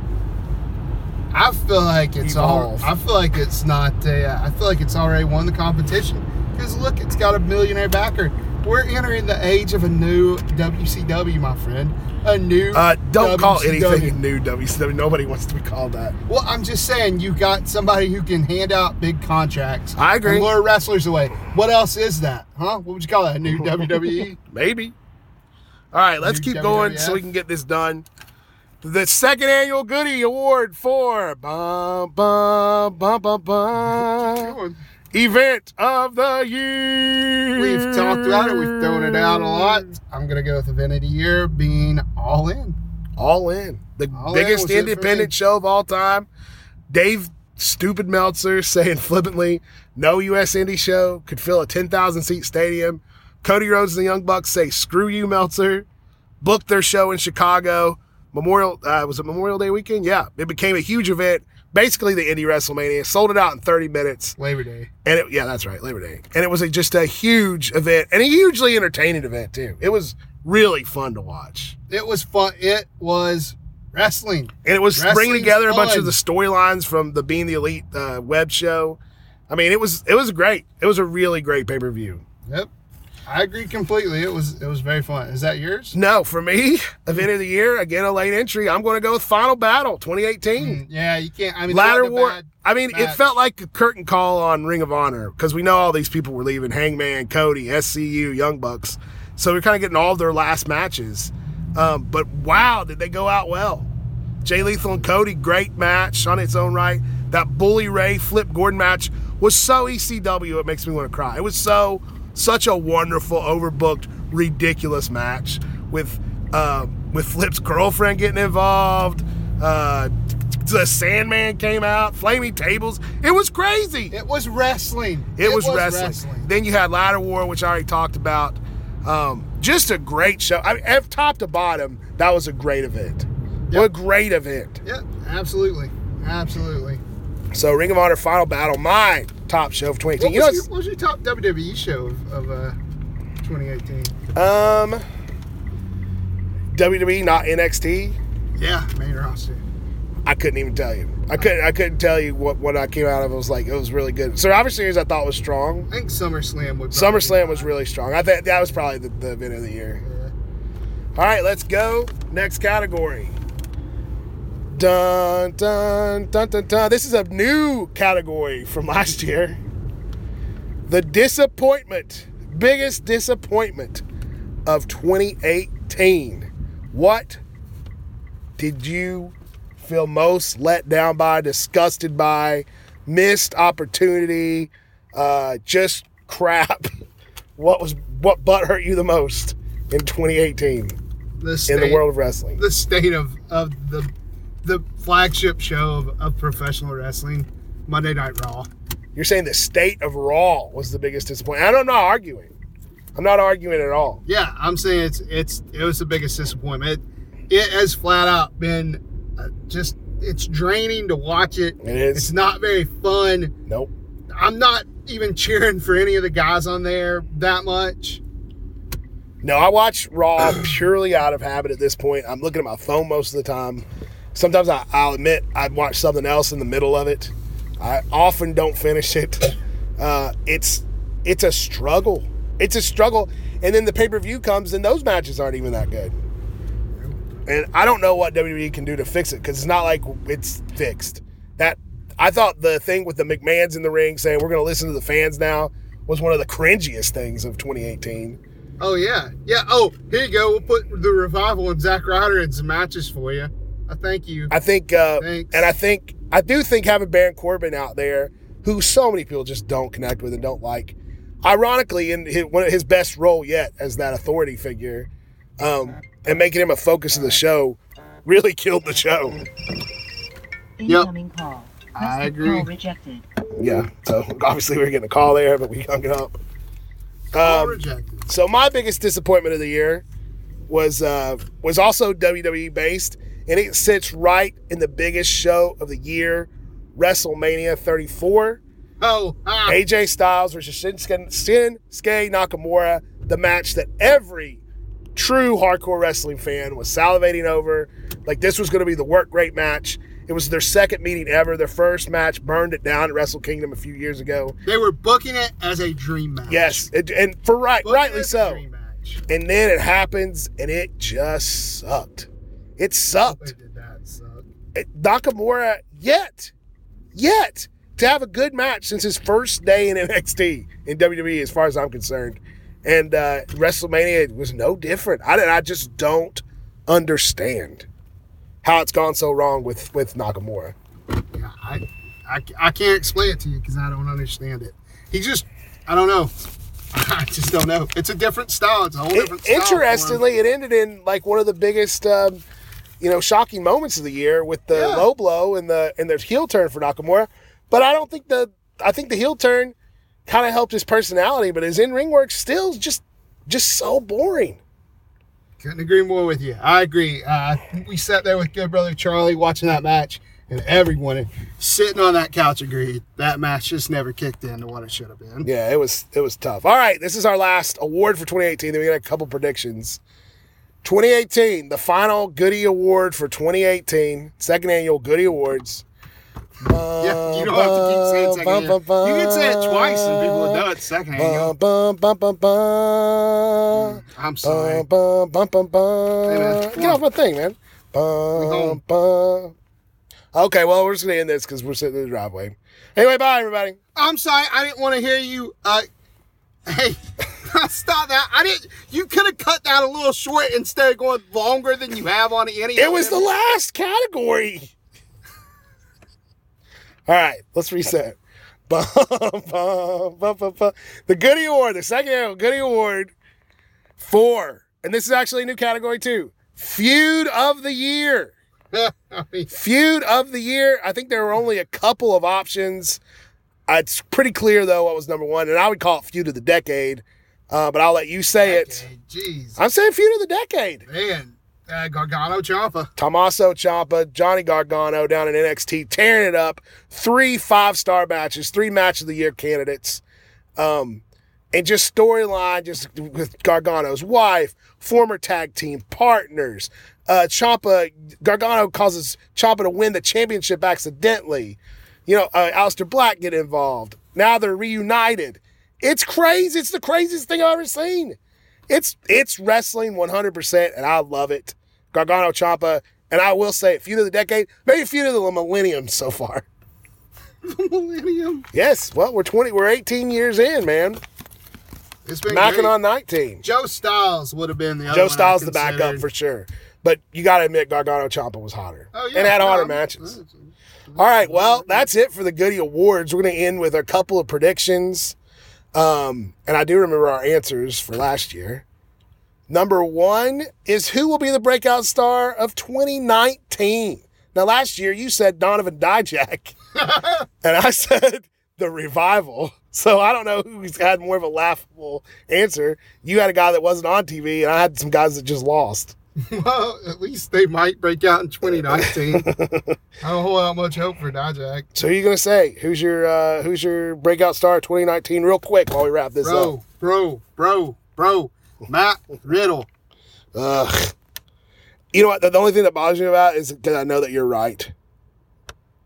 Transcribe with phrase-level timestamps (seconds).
[1.35, 2.77] I feel like it's all.
[2.83, 3.93] I feel like it's not.
[4.05, 7.89] Uh, I feel like it's already won the competition because look, it's got a millionaire
[7.89, 8.31] backer.
[8.65, 11.93] We're entering the age of a new WCW, my friend.
[12.25, 12.71] A new.
[12.71, 13.93] Uh, don't call WCW.
[13.93, 14.95] anything new WCW.
[14.95, 16.13] Nobody wants to be called that.
[16.29, 19.95] Well, I'm just saying, you got somebody who can hand out big contracts.
[19.97, 20.35] I agree.
[20.35, 21.27] And lure wrestlers away.
[21.55, 22.45] What else is that?
[22.57, 22.77] Huh?
[22.77, 23.35] What would you call that?
[23.35, 23.59] A new?
[23.59, 24.37] WWE?
[24.53, 24.93] Maybe.
[25.93, 28.05] All right, let's keep going so we can get this done.
[28.81, 34.75] The second annual Goody Award for bum, bum, bum, bum, bum,
[35.13, 37.59] event of the year.
[37.61, 38.53] We've talked about it.
[38.55, 39.83] We've thrown it out a lot.
[40.11, 42.73] I'm gonna go with event of the year being all in.
[43.15, 43.79] All in.
[43.99, 44.91] The All biggest was it for me.
[44.91, 46.25] independent show of all time.
[46.91, 49.61] Dave Stupid Meltzer saying flippantly,
[49.95, 50.55] no U.S.
[50.55, 53.01] indie show could fill a 10,000 seat stadium.
[53.43, 55.85] Cody Rhodes and the Young Bucks say, screw you, Meltzer.
[56.41, 57.99] Booked their show in Chicago.
[58.33, 60.05] Memorial, uh, was it Memorial Day weekend?
[60.05, 60.27] Yeah.
[60.37, 61.43] It became a huge event.
[61.73, 64.37] Basically, the Indie WrestleMania sold it out in 30 minutes.
[64.37, 64.89] Labor Day.
[65.05, 66.21] And it, yeah, that's right, Labor Day.
[66.35, 69.77] And it was a, just a huge event and a hugely entertaining event, too.
[69.81, 71.77] It was really fun to watch.
[71.89, 72.53] It was fun.
[72.59, 73.55] It was
[73.91, 74.49] wrestling.
[74.65, 75.99] And it was bringing Wrestling's together a bunch fun.
[75.99, 78.99] of the storylines from the Being the Elite uh, web show.
[79.49, 80.65] I mean, it was it was great.
[80.81, 82.25] It was a really great pay per view.
[82.49, 82.69] Yep.
[83.27, 84.21] I agree completely.
[84.23, 85.27] It was it was very fun.
[85.29, 85.95] Is that yours?
[85.95, 86.75] No, for me,
[87.07, 88.69] event of the year again, a late entry.
[88.69, 90.65] I'm going to go with Final Battle 2018.
[90.65, 91.55] Mm, Yeah, you can't.
[91.57, 92.29] I mean, Ladder that wasn't a War.
[92.29, 95.63] bad I mean, it felt like a curtain call on Ring of Honor because we
[95.63, 98.97] know all these people were leaving Hangman, Cody, SCU, Young Bucks.
[99.35, 101.31] So we're kind of getting all of their last matches.
[101.77, 103.85] Um, but wow, did they go out well?
[104.43, 107.01] Jay Lethal and Cody, great match on its own right.
[107.31, 109.09] That Bully Ray Flip Gordon match
[109.39, 111.35] was so ECW, it makes me want to cry.
[111.35, 112.01] It was so,
[112.33, 115.59] such a wonderful, overbooked, ridiculous match
[115.91, 116.19] with
[116.53, 119.23] uh, with Flip's girlfriend getting involved.
[119.61, 120.09] Uh,
[120.65, 122.99] the Sandman came out, flaming tables.
[123.23, 124.09] It was crazy.
[124.13, 125.23] It was wrestling.
[125.37, 126.47] It, was, wrestling.
[126.47, 128.57] Then you had Ladder War, which I already talked about.
[129.05, 130.59] Um, just a great show.
[130.59, 133.25] I mean, top to bottom, that was a great event.
[133.71, 134.81] What a great event.
[134.85, 135.89] Yeah, absolutely,
[136.25, 136.99] absolutely.
[137.53, 140.25] So, Ring of Honor Final Battle, my top show What 2018.
[140.27, 142.71] was, You know, your, what was your top WWE show of, of uh,
[143.43, 143.97] 2018?
[144.37, 144.99] um,
[146.75, 148.13] WWE, not NXT.
[148.57, 149.55] Yeah, main roster.
[150.25, 151.09] I couldn't even tell you.
[151.29, 151.63] I couldn't.
[151.65, 153.31] I couldn't tell you what what I came out of.
[153.31, 154.39] It was like it was really good.
[154.39, 155.85] Survivor Series I thought was strong.
[155.91, 156.91] I think SummerSlam would.
[156.91, 158.13] SummerSlam was really strong.
[158.13, 160.01] I think that was probably the, the event of the year.
[160.05, 161.19] Yeah.
[161.21, 162.05] All right, let's go.
[162.31, 163.29] Next category.
[164.83, 166.89] Dun dun dun dun dun.
[166.89, 169.57] This is a new category from last year.
[170.89, 174.01] The disappointment, biggest disappointment
[174.67, 176.51] of 2018.
[176.91, 177.37] What
[178.57, 179.31] did you
[179.77, 182.65] feel most let down by, disgusted by,
[183.07, 184.69] missed opportunity,
[185.13, 186.87] uh, just crap?
[187.55, 189.55] What was what butt hurt you the most
[189.91, 190.89] in 2018
[191.37, 192.57] The state, in the world of wrestling?
[192.59, 194.11] the state of of the
[194.63, 197.45] the flagship show of, of professional wrestling,
[197.87, 198.63] Monday Night Raw.
[199.15, 201.67] You're saying the state of Raw was the biggest disappointment.
[201.67, 202.49] And I'm not arguing.
[203.15, 204.23] I'm not arguing at all.
[204.25, 207.01] Yeah, I'm saying it's it's it was the biggest disappointment.
[207.49, 209.03] It, it has flat out been
[209.39, 211.75] uh, just it's draining to watch it.
[211.83, 212.17] It is.
[212.17, 213.53] It's not very fun.
[213.67, 213.91] Nope.
[214.35, 218.21] I'm not even cheering for any of the guys on there that much.
[219.43, 222.23] No, I watch Raw purely out of habit at this point.
[222.27, 223.85] I'm looking at my phone most of the time.
[224.33, 227.31] Sometimes I, I'll admit I'd watch something else in the middle of it.
[227.79, 229.39] I often don't finish it.
[229.99, 230.83] Uh, it's
[231.23, 232.23] it's a struggle.
[232.59, 233.29] It's a struggle.
[233.61, 236.11] And then the pay per view comes, and those matches aren't even that good.
[237.47, 240.01] And I don't know what WWE can do to fix it because it's not like
[240.25, 241.21] it's fixed.
[241.57, 241.77] That
[242.17, 244.87] I thought the thing with the McMahon's in the ring saying we're going to listen
[244.87, 245.71] to the fans now
[246.07, 248.77] was one of the cringiest things of 2018.
[248.81, 249.63] Oh yeah, yeah.
[249.69, 250.51] Oh, here you go.
[250.51, 253.47] We'll put the revival and Zack Ryder in some matches for you.
[253.89, 254.47] I thank you.
[254.51, 255.55] I think, uh, Thanks.
[255.55, 258.31] and I think, I do think having Baron Corbin out there,
[258.63, 260.95] who so many people just don't connect with and don't like,
[261.45, 265.09] ironically, in his, one of his best role yet as that authority figure,
[265.59, 265.93] um,
[266.25, 267.77] and making him a focus of the show,
[268.25, 269.31] really killed the show.
[270.79, 271.63] Incoming call.
[271.95, 272.49] I agree.
[272.49, 273.21] Call rejected.
[273.59, 273.89] Yeah.
[274.07, 276.37] So obviously we are getting a call there, but we hung it up.
[277.35, 278.31] All Um, rejected.
[278.31, 280.05] So my biggest disappointment of the year
[280.67, 285.89] was uh, was also WWE based, and it sits right in the biggest show of
[285.89, 286.49] the year,
[286.97, 288.61] WrestleMania 34.
[289.01, 294.61] Oh, ah, AJ Styles versus Shinsuke, Shinsuke Nakamura, the match that every
[295.15, 297.89] true hardcore wrestling fan was salivating over.
[298.25, 299.99] Like this was going to be the work great match.
[300.27, 301.57] It was their second meeting ever.
[301.57, 304.55] Their first match burned it down at Wrestle Kingdom a few years ago.
[304.65, 306.47] they were booking it as a dream match.
[306.49, 308.57] Yes, it, and for right, Booking rightly so.
[309.29, 312.29] And then it happens, and it just sucked.
[312.77, 313.57] It sucked.
[313.57, 313.99] did that.
[314.03, 314.43] So.
[314.75, 316.51] It- Nakamura yet,
[317.13, 321.51] yet to have a good match since his first day in NXT in WWE, as
[321.51, 322.39] far as I'm concerned.
[322.85, 325.21] And uh, WrestleMania was no different.
[325.25, 326.41] I, I just don't
[326.87, 327.85] understand
[328.63, 330.73] how it's gone so wrong with with Nakamura.
[331.37, 331.87] Yeah, I,
[332.29, 334.73] I, I can't explain it to you because I don't understand it.
[335.11, 335.45] He just,
[335.87, 336.29] I don't know.
[336.95, 337.87] I just don't know.
[337.95, 338.85] It's a different style.
[338.85, 339.55] It's a whole different style.
[339.61, 342.43] interestingly, it ended in like one of the biggest, um,
[343.03, 344.87] you know, shocking moments of the year with the Yeah.
[344.95, 347.27] low blow and the and the heel turn for Nakamura.
[347.69, 348.49] But I don't think the
[348.83, 349.75] I think the heel turn
[350.25, 353.03] kind of helped his personality, but his in ring work still just
[353.47, 354.59] just so boring.
[355.59, 356.55] Couldn't agree more with you.
[356.61, 357.23] I agree.
[357.23, 361.29] Uh, we sat there with good brother Charlie watching that match, and everyone
[361.59, 365.19] sitting on that couch agreed that match just never kicked into what it should have
[365.19, 365.43] been.
[365.45, 366.65] Yeah, it was it was tough.
[366.65, 368.71] All right, this is our last award for 2018.
[368.71, 369.99] Then we got a couple predictions.
[370.83, 375.85] 2018, the final Goody Award for 2018, second annual Goody Awards.
[376.71, 378.67] Yeah, you don't have to keep saying second hand.
[379.09, 381.17] You can say it twice and people will know it's second
[381.97, 384.03] bum, bum.
[384.17, 384.83] I'm sorry.
[386.31, 387.55] Hey, man, Get off my thing, man.
[390.35, 392.55] Okay, well, we're just going to end this because we're sitting in the driveway.
[392.95, 393.73] Anyway, bye, everybody.
[393.97, 394.45] I'm sorry.
[394.53, 395.53] I didn't want to hear you.
[395.65, 395.81] Uh,
[396.67, 396.95] hey,
[397.69, 398.29] stop that.
[398.33, 398.67] I didn't.
[398.89, 402.33] You could have cut that a little short instead of going longer than you have
[402.33, 402.75] on any.
[402.75, 404.61] It was the last category.
[407.07, 408.15] All right, let's reset.
[408.69, 408.85] Bum,
[409.49, 410.71] bum, bum, bum, bum.
[411.05, 413.11] The Goody Award, the second annual Goody Award
[413.97, 418.33] for, and this is actually a new category too, Feud of the Year.
[419.47, 420.79] Feud of the year.
[420.83, 422.99] I think there were only a couple of options.
[423.69, 426.27] Uh, It's pretty clear though what was number one, and I would call it feud
[426.27, 427.03] of the decade.
[427.53, 428.85] Uh, but I'll let you say it.
[429.07, 430.87] Jeez, I'm saying feud of the decade.
[430.89, 431.37] man,
[431.69, 432.89] uh, Gargano Ciampa.
[432.95, 436.59] Tommaso Ciampa, Johnny Gargano down in NXT, tearing it up.
[436.89, 440.01] Three five star matches, three match of the year candidates,
[440.57, 441.03] um,
[441.53, 446.71] and just storyline, just with Gargano's wife, former tag team partners.
[447.07, 447.91] Uh, Ciampa,
[448.23, 451.59] Gargano causes Ciampa to win the championship accidentally.
[452.07, 453.95] You know, uh, Aleister Black get involved.
[454.15, 455.39] Now they're reunited.
[455.83, 456.57] It's crazy.
[456.59, 458.15] It's the craziest thing I've ever seen.
[458.69, 461.53] It's it's wrestling 100%, and I love it.
[461.91, 462.81] Gargano Ciampa,
[463.11, 466.09] and I will say, a feud of the decade, maybe feud of the millennium so
[466.09, 466.45] far.
[467.43, 468.45] The Millennium.
[468.53, 470.97] Yes, well, we're 20, we're 18 years in, man.
[472.07, 472.69] It's been Knocking great.
[472.69, 473.41] on 19.
[473.41, 476.45] Joe Styles would have been the other Joe Styles the backup for sure.
[476.83, 479.19] But you got to admit, Gargano Ciampa was hotter Oh, yeah.
[479.19, 480.23] and had No, hotter I'm- matches.
[480.97, 483.13] All right, well, that's it for the Goody Awards.
[483.13, 485.17] We're going to end with a couple of predictions.
[485.75, 488.65] Um, and I do remember our answers for last year.
[489.49, 494.01] Number one is who will be the breakout star of 2019?
[494.35, 496.55] Now, last year you said Donovan Dijak,
[497.43, 498.25] and I said
[498.57, 499.53] the revival.
[499.75, 502.77] So I don't know who's had more of a laughable answer.
[503.03, 505.43] You had a guy that wasn't on TV, and I had some guys that just
[505.43, 505.97] lost.
[506.45, 509.15] Well, at least they might break out in 2019.
[510.03, 511.63] I don't hold out much hope for Dijak.
[511.73, 512.55] So who you gonna say?
[512.61, 515.23] Who's your uh, who's your breakout star of 2019?
[515.23, 516.33] Real quick while we wrap this up.
[516.33, 518.31] Bro, bro, bro, bro.
[518.69, 519.65] Matt Riddle.
[520.35, 520.93] Ugh.
[521.91, 522.21] You know what?
[522.21, 524.71] The, the only thing that bothers me about is because I know that you're right.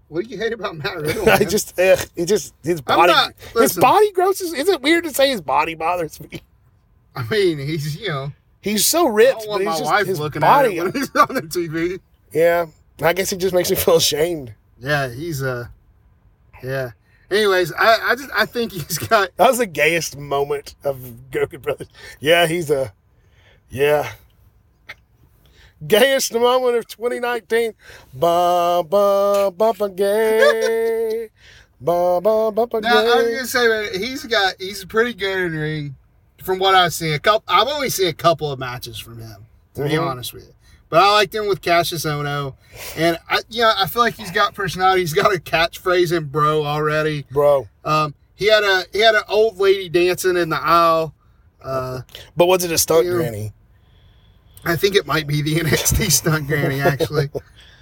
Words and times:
What 0.09 0.23
do 0.25 0.29
you 0.29 0.37
hate 0.37 0.53
about 0.53 0.77
Matt 0.77 0.97
Riddle? 1.01 1.29
I 1.29 1.43
just, 1.43 1.77
ugh, 1.79 1.99
it 2.15 2.25
just 2.27 2.53
his 2.63 2.79
body, 2.81 3.11
not- 3.11 3.33
his 3.55 3.75
body 3.77 4.11
grosses. 4.13 4.53
Is 4.53 4.69
it 4.69 4.81
weird 4.81 5.03
to 5.05 5.13
say 5.13 5.29
his 5.29 5.41
body 5.41 5.75
bothers 5.75 6.19
me? 6.21 6.41
I 7.15 7.27
mean, 7.29 7.57
he's 7.59 7.95
you 7.99 8.09
know. 8.09 8.31
He's 8.67 8.85
so 8.85 9.07
ripped, 9.07 9.45
but 9.47 9.61
he's 9.61 9.79
just 9.79 10.07
his 10.07 10.19
looking 10.19 10.41
body. 10.41 10.81
when 10.81 10.91
he's 10.93 11.09
on 11.15 11.33
the 11.33 11.41
TV. 11.41 11.99
yeah, 12.33 12.65
I 13.01 13.13
guess 13.13 13.29
he 13.29 13.37
just 13.37 13.53
makes 13.53 13.69
me 13.69 13.77
feel 13.77 13.95
ashamed. 13.95 14.53
Yeah, 14.77 15.09
he's 15.09 15.41
uh, 15.41 15.67
yeah. 16.61 16.91
Anyways, 17.31 17.71
I 17.71 18.11
I 18.11 18.15
just 18.15 18.29
I 18.35 18.45
think 18.45 18.73
he's 18.73 18.97
got 18.97 19.29
That 19.37 19.47
was 19.47 19.59
the 19.59 19.65
gayest 19.65 20.17
moment 20.17 20.75
of 20.83 21.31
Good 21.31 21.61
Brothers. 21.61 21.87
Yeah, 22.19 22.45
he's 22.45 22.69
a, 22.69 22.91
yeah. 23.69 24.11
Gayest 25.85 26.33
moment 26.33 26.75
of 26.75 26.87
2019. 26.87 27.73
Bum, 28.13 28.87
bum, 28.87 29.53
bumpa 29.53 29.95
gay. 29.95 31.29
Bum, 31.79 32.21
bum, 32.21 32.53
bumpa 32.53 32.81
Now 32.81 32.97
I 32.97 33.15
was 33.15 33.31
gonna 33.31 33.45
say, 33.45 33.67
man, 33.67 33.89
he's 33.93 34.25
got 34.25 34.55
he's 34.59 34.83
pretty 34.83 35.13
good 35.13 35.37
in 35.37 35.53
ring. 35.53 35.95
From 36.43 36.59
what 36.59 36.75
I've 36.75 36.93
seen, 36.93 37.13
a 37.13 37.19
couple 37.19 37.43
I've 37.47 37.67
only 37.67 37.89
seen 37.89 38.07
a 38.07 38.13
couple 38.13 38.51
of 38.51 38.59
matches 38.59 38.97
from 38.99 39.19
him, 39.19 39.45
to 39.75 39.83
be 39.83 39.89
Mhm. 39.89 40.07
honest 40.07 40.33
with 40.33 40.43
you. 40.47 40.53
But 40.89 41.01
I 41.03 41.11
liked 41.11 41.35
him 41.35 41.47
with 41.47 41.61
Kassius 41.61 42.05
Ohno, 42.05 42.55
and 42.95 43.17
I, 43.29 43.41
you 43.49 43.61
know, 43.61 43.73
I 43.77 43.87
feel 43.87 44.01
like 44.01 44.15
he's 44.15 44.31
got 44.31 44.53
personality. 44.53 45.01
He's 45.01 45.13
got 45.13 45.33
a 45.35 45.39
catchphrase 45.39 46.15
in 46.15 46.25
"bro" 46.25 46.63
already. 46.63 47.25
Bro. 47.31 47.67
Um, 47.83 48.15
he 48.35 48.47
had 48.47 48.63
a 48.63 48.85
he 48.93 48.99
had 48.99 49.15
an 49.15 49.23
old 49.27 49.57
lady 49.57 49.89
dancing 49.89 50.37
in 50.37 50.49
the 50.49 50.61
aisle. 50.61 51.13
Uh, 51.61 52.01
But 52.37 52.45
was 52.45 52.63
it 52.63 52.71
a 52.71 52.77
stunt 52.77 53.05
Yeah. 53.07 53.13
granny? 53.13 53.51
I 54.63 54.75
think 54.75 54.95
it 54.95 55.05
might 55.05 55.27
be 55.27 55.41
the 55.41 55.55
NXT 55.59 56.09
stunt 56.11 56.47
granny 56.47 56.81
actually. 56.81 57.29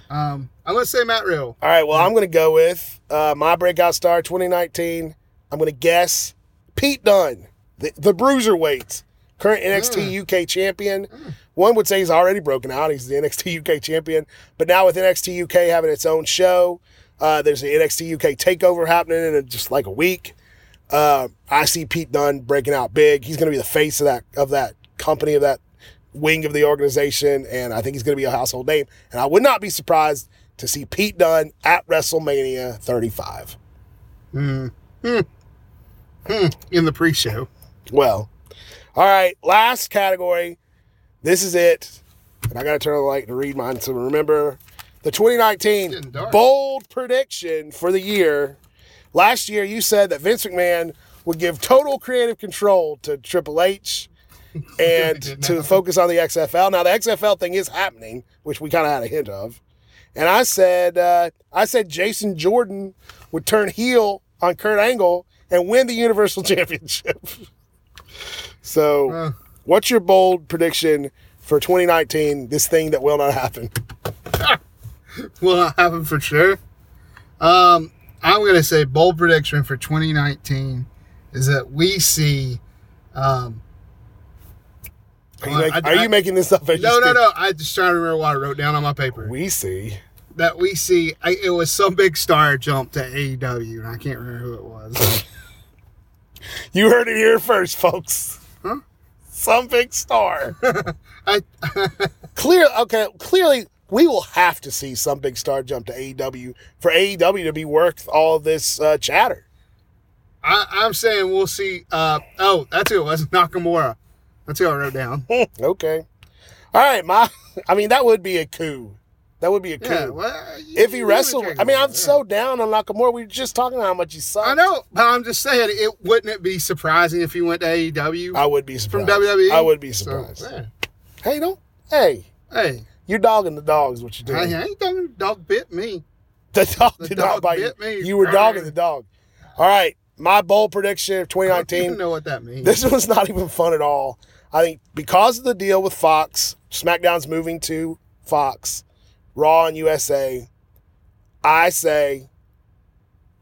Um, 0.08 0.50
I'm 0.64 0.74
gonna 0.74 0.86
say 0.86 1.02
Matt 1.02 1.24
Riddle. 1.24 1.56
All 1.60 1.68
right, 1.68 1.82
well, 1.84 1.98
I'm 1.98 2.12
going 2.12 2.20
to 2.22 2.28
go 2.28 2.52
with 2.52 3.00
uh, 3.10 3.34
my 3.36 3.56
breakout 3.56 3.92
star 3.96 4.22
2019. 4.22 5.16
I'm 5.50 5.58
going 5.58 5.68
to 5.68 5.76
guess 5.76 6.32
Pete 6.76 7.02
Dunne, 7.02 7.48
the, 7.78 7.92
the 7.96 8.14
bruiserweight, 8.14 9.02
current 9.38 9.62
NXT 9.62 10.22
UK 10.22 10.48
champion. 10.48 11.06
One 11.54 11.74
would 11.74 11.86
say 11.86 11.98
he's 12.00 12.10
already 12.10 12.40
broken 12.40 12.70
out. 12.70 12.90
He's 12.90 13.08
the 13.08 13.14
NXT 13.16 13.60
UK 13.60 13.82
champion. 13.82 14.26
But 14.58 14.68
now 14.68 14.86
with 14.86 14.96
NXT 14.96 15.44
UK 15.44 15.70
having 15.70 15.90
its 15.90 16.06
own 16.06 16.24
show, 16.24 16.80
uh, 17.20 17.42
there's 17.42 17.60
the 17.60 17.68
NXT 17.68 18.14
UK 18.14 18.36
takeover 18.38 18.86
happening 18.86 19.34
in 19.34 19.48
just 19.48 19.70
like 19.70 19.86
a 19.86 19.90
week. 19.90 20.34
Uh, 20.90 21.28
I 21.50 21.64
see 21.64 21.84
Pete 21.84 22.12
Dunne 22.12 22.40
breaking 22.40 22.74
out 22.74 22.94
big. 22.94 23.24
He's 23.24 23.36
going 23.36 23.46
to 23.46 23.50
be 23.50 23.56
the 23.58 23.64
face 23.64 24.00
of 24.00 24.04
that 24.04 24.24
of 24.36 24.50
that 24.50 24.74
company 24.98 25.34
of 25.34 25.42
that 25.42 25.60
wing 26.12 26.44
of 26.44 26.52
the 26.52 26.64
organization, 26.64 27.46
and 27.50 27.74
I 27.74 27.82
think 27.82 27.94
he's 27.94 28.02
going 28.02 28.16
to 28.16 28.20
be 28.20 28.24
a 28.24 28.30
household 28.30 28.66
name. 28.66 28.86
And 29.10 29.20
I 29.20 29.26
would 29.26 29.42
not 29.42 29.60
be 29.60 29.68
surprised 29.68 30.28
to 30.58 30.68
see 30.68 30.84
Pete 30.84 31.18
Dunne 31.18 31.52
at 31.64 31.86
WrestleMania 31.86 32.78
35. 32.78 33.56
in 36.70 36.84
the 36.84 36.92
pre-show. 36.92 37.48
Well, 37.92 38.28
all 38.94 39.04
right, 39.04 39.36
last 39.42 39.90
category. 39.90 40.58
This 41.22 41.42
is 41.42 41.54
it. 41.54 42.00
And 42.48 42.58
I 42.58 42.62
got 42.62 42.72
to 42.72 42.78
turn 42.78 42.94
on 42.94 43.00
the 43.00 43.06
light 43.06 43.26
to 43.26 43.34
read 43.34 43.56
mine. 43.56 43.80
So 43.80 43.92
remember 43.92 44.58
the 45.02 45.10
2019 45.10 46.12
bold 46.30 46.88
prediction 46.88 47.70
for 47.70 47.92
the 47.92 48.00
year. 48.00 48.56
Last 49.12 49.48
year, 49.48 49.64
you 49.64 49.80
said 49.80 50.10
that 50.10 50.20
Vince 50.20 50.44
McMahon 50.44 50.94
would 51.24 51.38
give 51.38 51.60
total 51.60 51.98
creative 51.98 52.38
control 52.38 52.98
to 53.02 53.16
Triple 53.16 53.60
H 53.60 54.08
and 54.80 55.22
to 55.42 55.62
focus 55.62 55.98
on 55.98 56.08
the 56.08 56.16
XFL. 56.16 56.70
Now, 56.70 56.82
the 56.82 56.90
XFL 56.90 57.38
thing 57.38 57.54
is 57.54 57.68
happening, 57.68 58.24
which 58.42 58.60
we 58.60 58.70
kind 58.70 58.86
of 58.86 58.92
had 58.92 59.02
a 59.02 59.08
hint 59.08 59.28
of. 59.28 59.60
And 60.14 60.28
I 60.28 60.44
said, 60.44 60.96
uh, 60.96 61.30
I 61.52 61.66
said 61.66 61.88
Jason 61.88 62.38
Jordan 62.38 62.94
would 63.32 63.44
turn 63.44 63.68
heel 63.68 64.22
on 64.40 64.54
Kurt 64.54 64.78
Angle 64.78 65.26
and 65.50 65.68
win 65.68 65.86
the 65.86 65.94
Universal 65.94 66.42
Championship. 66.44 67.18
So, 68.66 69.10
Uh. 69.10 69.30
what's 69.64 69.90
your 69.90 70.00
bold 70.00 70.48
prediction 70.48 71.10
for 71.38 71.60
2019? 71.60 72.48
This 72.48 72.66
thing 72.66 72.90
that 72.90 73.02
will 73.02 73.18
not 73.18 73.32
happen. 73.34 73.70
will 75.40 75.56
not 75.56 75.78
happen 75.78 76.04
for 76.04 76.18
sure. 76.20 76.58
Um, 77.40 77.92
I'm 78.22 78.40
going 78.40 78.54
to 78.54 78.62
say 78.64 78.84
bold 78.84 79.18
prediction 79.18 79.62
for 79.62 79.76
2019 79.76 80.86
is 81.32 81.46
that 81.46 81.70
we 81.70 81.98
see. 81.98 82.60
Um, 83.14 83.62
Are 85.42 85.50
you, 85.50 85.58
make- 85.58 85.72
I- 85.74 85.80
are 85.80 85.94
you 85.94 86.00
I- 86.02 86.08
making 86.08 86.34
this 86.34 86.50
up? 86.52 86.66
no, 86.66 86.74
no, 86.98 87.12
no. 87.12 87.30
I 87.36 87.52
just 87.52 87.74
trying 87.74 87.90
to 87.90 87.94
remember 87.94 88.16
what 88.18 88.28
I 88.28 88.34
wrote 88.34 88.56
down 88.56 88.74
on 88.74 88.82
my 88.82 88.92
paper. 88.94 89.28
We 89.30 89.48
see. 89.48 89.98
that 90.36 90.58
we 90.58 90.74
see. 90.74 91.14
I, 91.22 91.36
it 91.42 91.50
was 91.50 91.70
some 91.70 91.94
big 91.94 92.16
star 92.16 92.56
jump 92.58 92.92
to 92.92 93.00
AEW, 93.00 93.78
and 93.78 93.86
I 93.86 93.96
can't 93.96 94.18
remember 94.18 94.38
who 94.38 94.54
it 94.54 94.64
was. 94.64 95.24
You 96.72 96.90
heard 96.90 97.08
it 97.08 97.16
here 97.16 97.40
first, 97.40 97.76
folks. 97.76 98.38
Some 99.36 99.66
big 99.68 99.92
star. 99.92 100.56
I, 101.26 101.42
Clear. 102.34 102.66
Okay. 102.80 103.06
Clearly, 103.18 103.66
we 103.90 104.06
will 104.06 104.22
have 104.22 104.62
to 104.62 104.70
see 104.70 104.94
some 104.94 105.18
big 105.18 105.36
star 105.36 105.62
jump 105.62 105.86
to 105.86 105.92
AEW 105.92 106.54
for 106.80 106.90
AEW 106.90 107.44
to 107.44 107.52
be 107.52 107.66
worth 107.66 108.08
all 108.08 108.38
this 108.38 108.80
uh, 108.80 108.96
chatter. 108.96 109.46
I, 110.42 110.64
I'm 110.70 110.94
saying 110.94 111.30
we'll 111.30 111.46
see. 111.46 111.84
Uh, 111.92 112.20
oh, 112.38 112.66
that's 112.70 112.90
who 112.90 113.02
it 113.02 113.04
was. 113.04 113.26
Nakamura. 113.26 113.96
That's 114.46 114.58
who 114.58 114.68
I 114.68 114.74
wrote 114.74 114.94
down. 114.94 115.26
okay. 115.60 116.06
All 116.72 116.80
right, 116.80 117.04
my. 117.04 117.28
I 117.68 117.74
mean, 117.74 117.90
that 117.90 118.06
would 118.06 118.22
be 118.22 118.38
a 118.38 118.46
coup. 118.46 118.95
That 119.40 119.52
would 119.52 119.62
be 119.62 119.74
a 119.74 119.78
coup. 119.78 119.92
Yeah. 119.92 120.06
Well, 120.08 120.60
you- 120.60 120.78
if 120.82 120.92
he 120.92 121.02
wrestled, 121.02 121.44
I 121.58 121.64
mean, 121.64 121.76
I'm 121.76 121.90
yeah. 121.90 121.96
so 121.96 122.22
down 122.24 122.60
on 122.60 122.68
Nakamura. 122.68 123.12
We 123.12 123.22
were 123.22 123.26
just 123.26 123.54
talking 123.54 123.76
about 123.78 123.86
how 123.88 123.94
much 123.94 124.14
he 124.14 124.20
sucks. 124.20 124.48
I 124.48 124.54
know, 124.54 124.82
but 124.92 125.06
I'm 125.06 125.24
just 125.24 125.42
saying, 125.42 125.68
it 125.72 125.90
wouldn't 126.02 126.32
it 126.32 126.42
be 126.42 126.58
surprising 126.58 127.20
if 127.20 127.32
he 127.34 127.42
went 127.42 127.60
to 127.60 127.66
AEW 127.66 128.34
I 128.34 128.46
would 128.46 128.64
be 128.64 128.78
from. 128.78 129.04
WWE? 129.06 129.50
I 129.50 129.60
would 129.60 129.78
be 129.80 129.92
So, 129.92 130.04
surprised. 130.04 130.42
yeah. 130.50 130.64
Hey, 131.22 131.38
don't. 131.40 131.58
Hey, 131.90 132.24
Hey, 132.50 132.84
You're 133.06 133.18
dogging 133.18 133.56
the 133.56 133.62
dogs. 133.62 134.02
What 134.02 134.18
you're 134.18 134.26
doing? 134.38 134.52
ain't 134.54 134.78
done 134.80 135.14
dog 135.18 135.46
bit 135.46 135.70
me. 135.72 136.02
The 136.52 136.64
dog 136.78 136.94
The 136.98 137.08
did 137.08 137.18
dog 137.18 137.26
not 137.36 137.42
bite 137.42 137.58
bit 137.58 137.74
you. 137.78 137.84
me. 138.02 138.08
You 138.08 138.16
were 138.16 138.30
dogging 138.30 138.64
the 138.64 138.70
dog. 138.70 139.04
All 139.58 139.66
right, 139.68 139.96
my 140.16 140.40
bold 140.40 140.72
prediction 140.72 141.16
of 141.16 141.20
I 141.22 141.24
don't 141.26 141.42
even 141.42 141.66
2019. 141.66 141.98
know 141.98 142.08
what 142.10 142.24
that 142.24 142.42
means. 142.44 142.64
This 142.64 142.84
one's 142.90 143.06
not 143.08 143.28
even 143.28 143.48
fun 143.48 143.74
at 143.74 143.82
all. 143.82 144.18
I 144.52 144.62
think 144.62 144.80
because 144.94 145.38
of 145.38 145.44
the 145.44 145.54
deal 145.54 145.82
with 145.82 145.92
Fox, 145.92 146.56
SmackDown's 146.70 147.28
moving 147.28 147.60
to 147.60 147.98
Fox, 148.24 148.84
Raw 149.36 149.66
and 149.66 149.76
USA. 149.76 150.48
I 151.44 151.68
say 151.68 152.28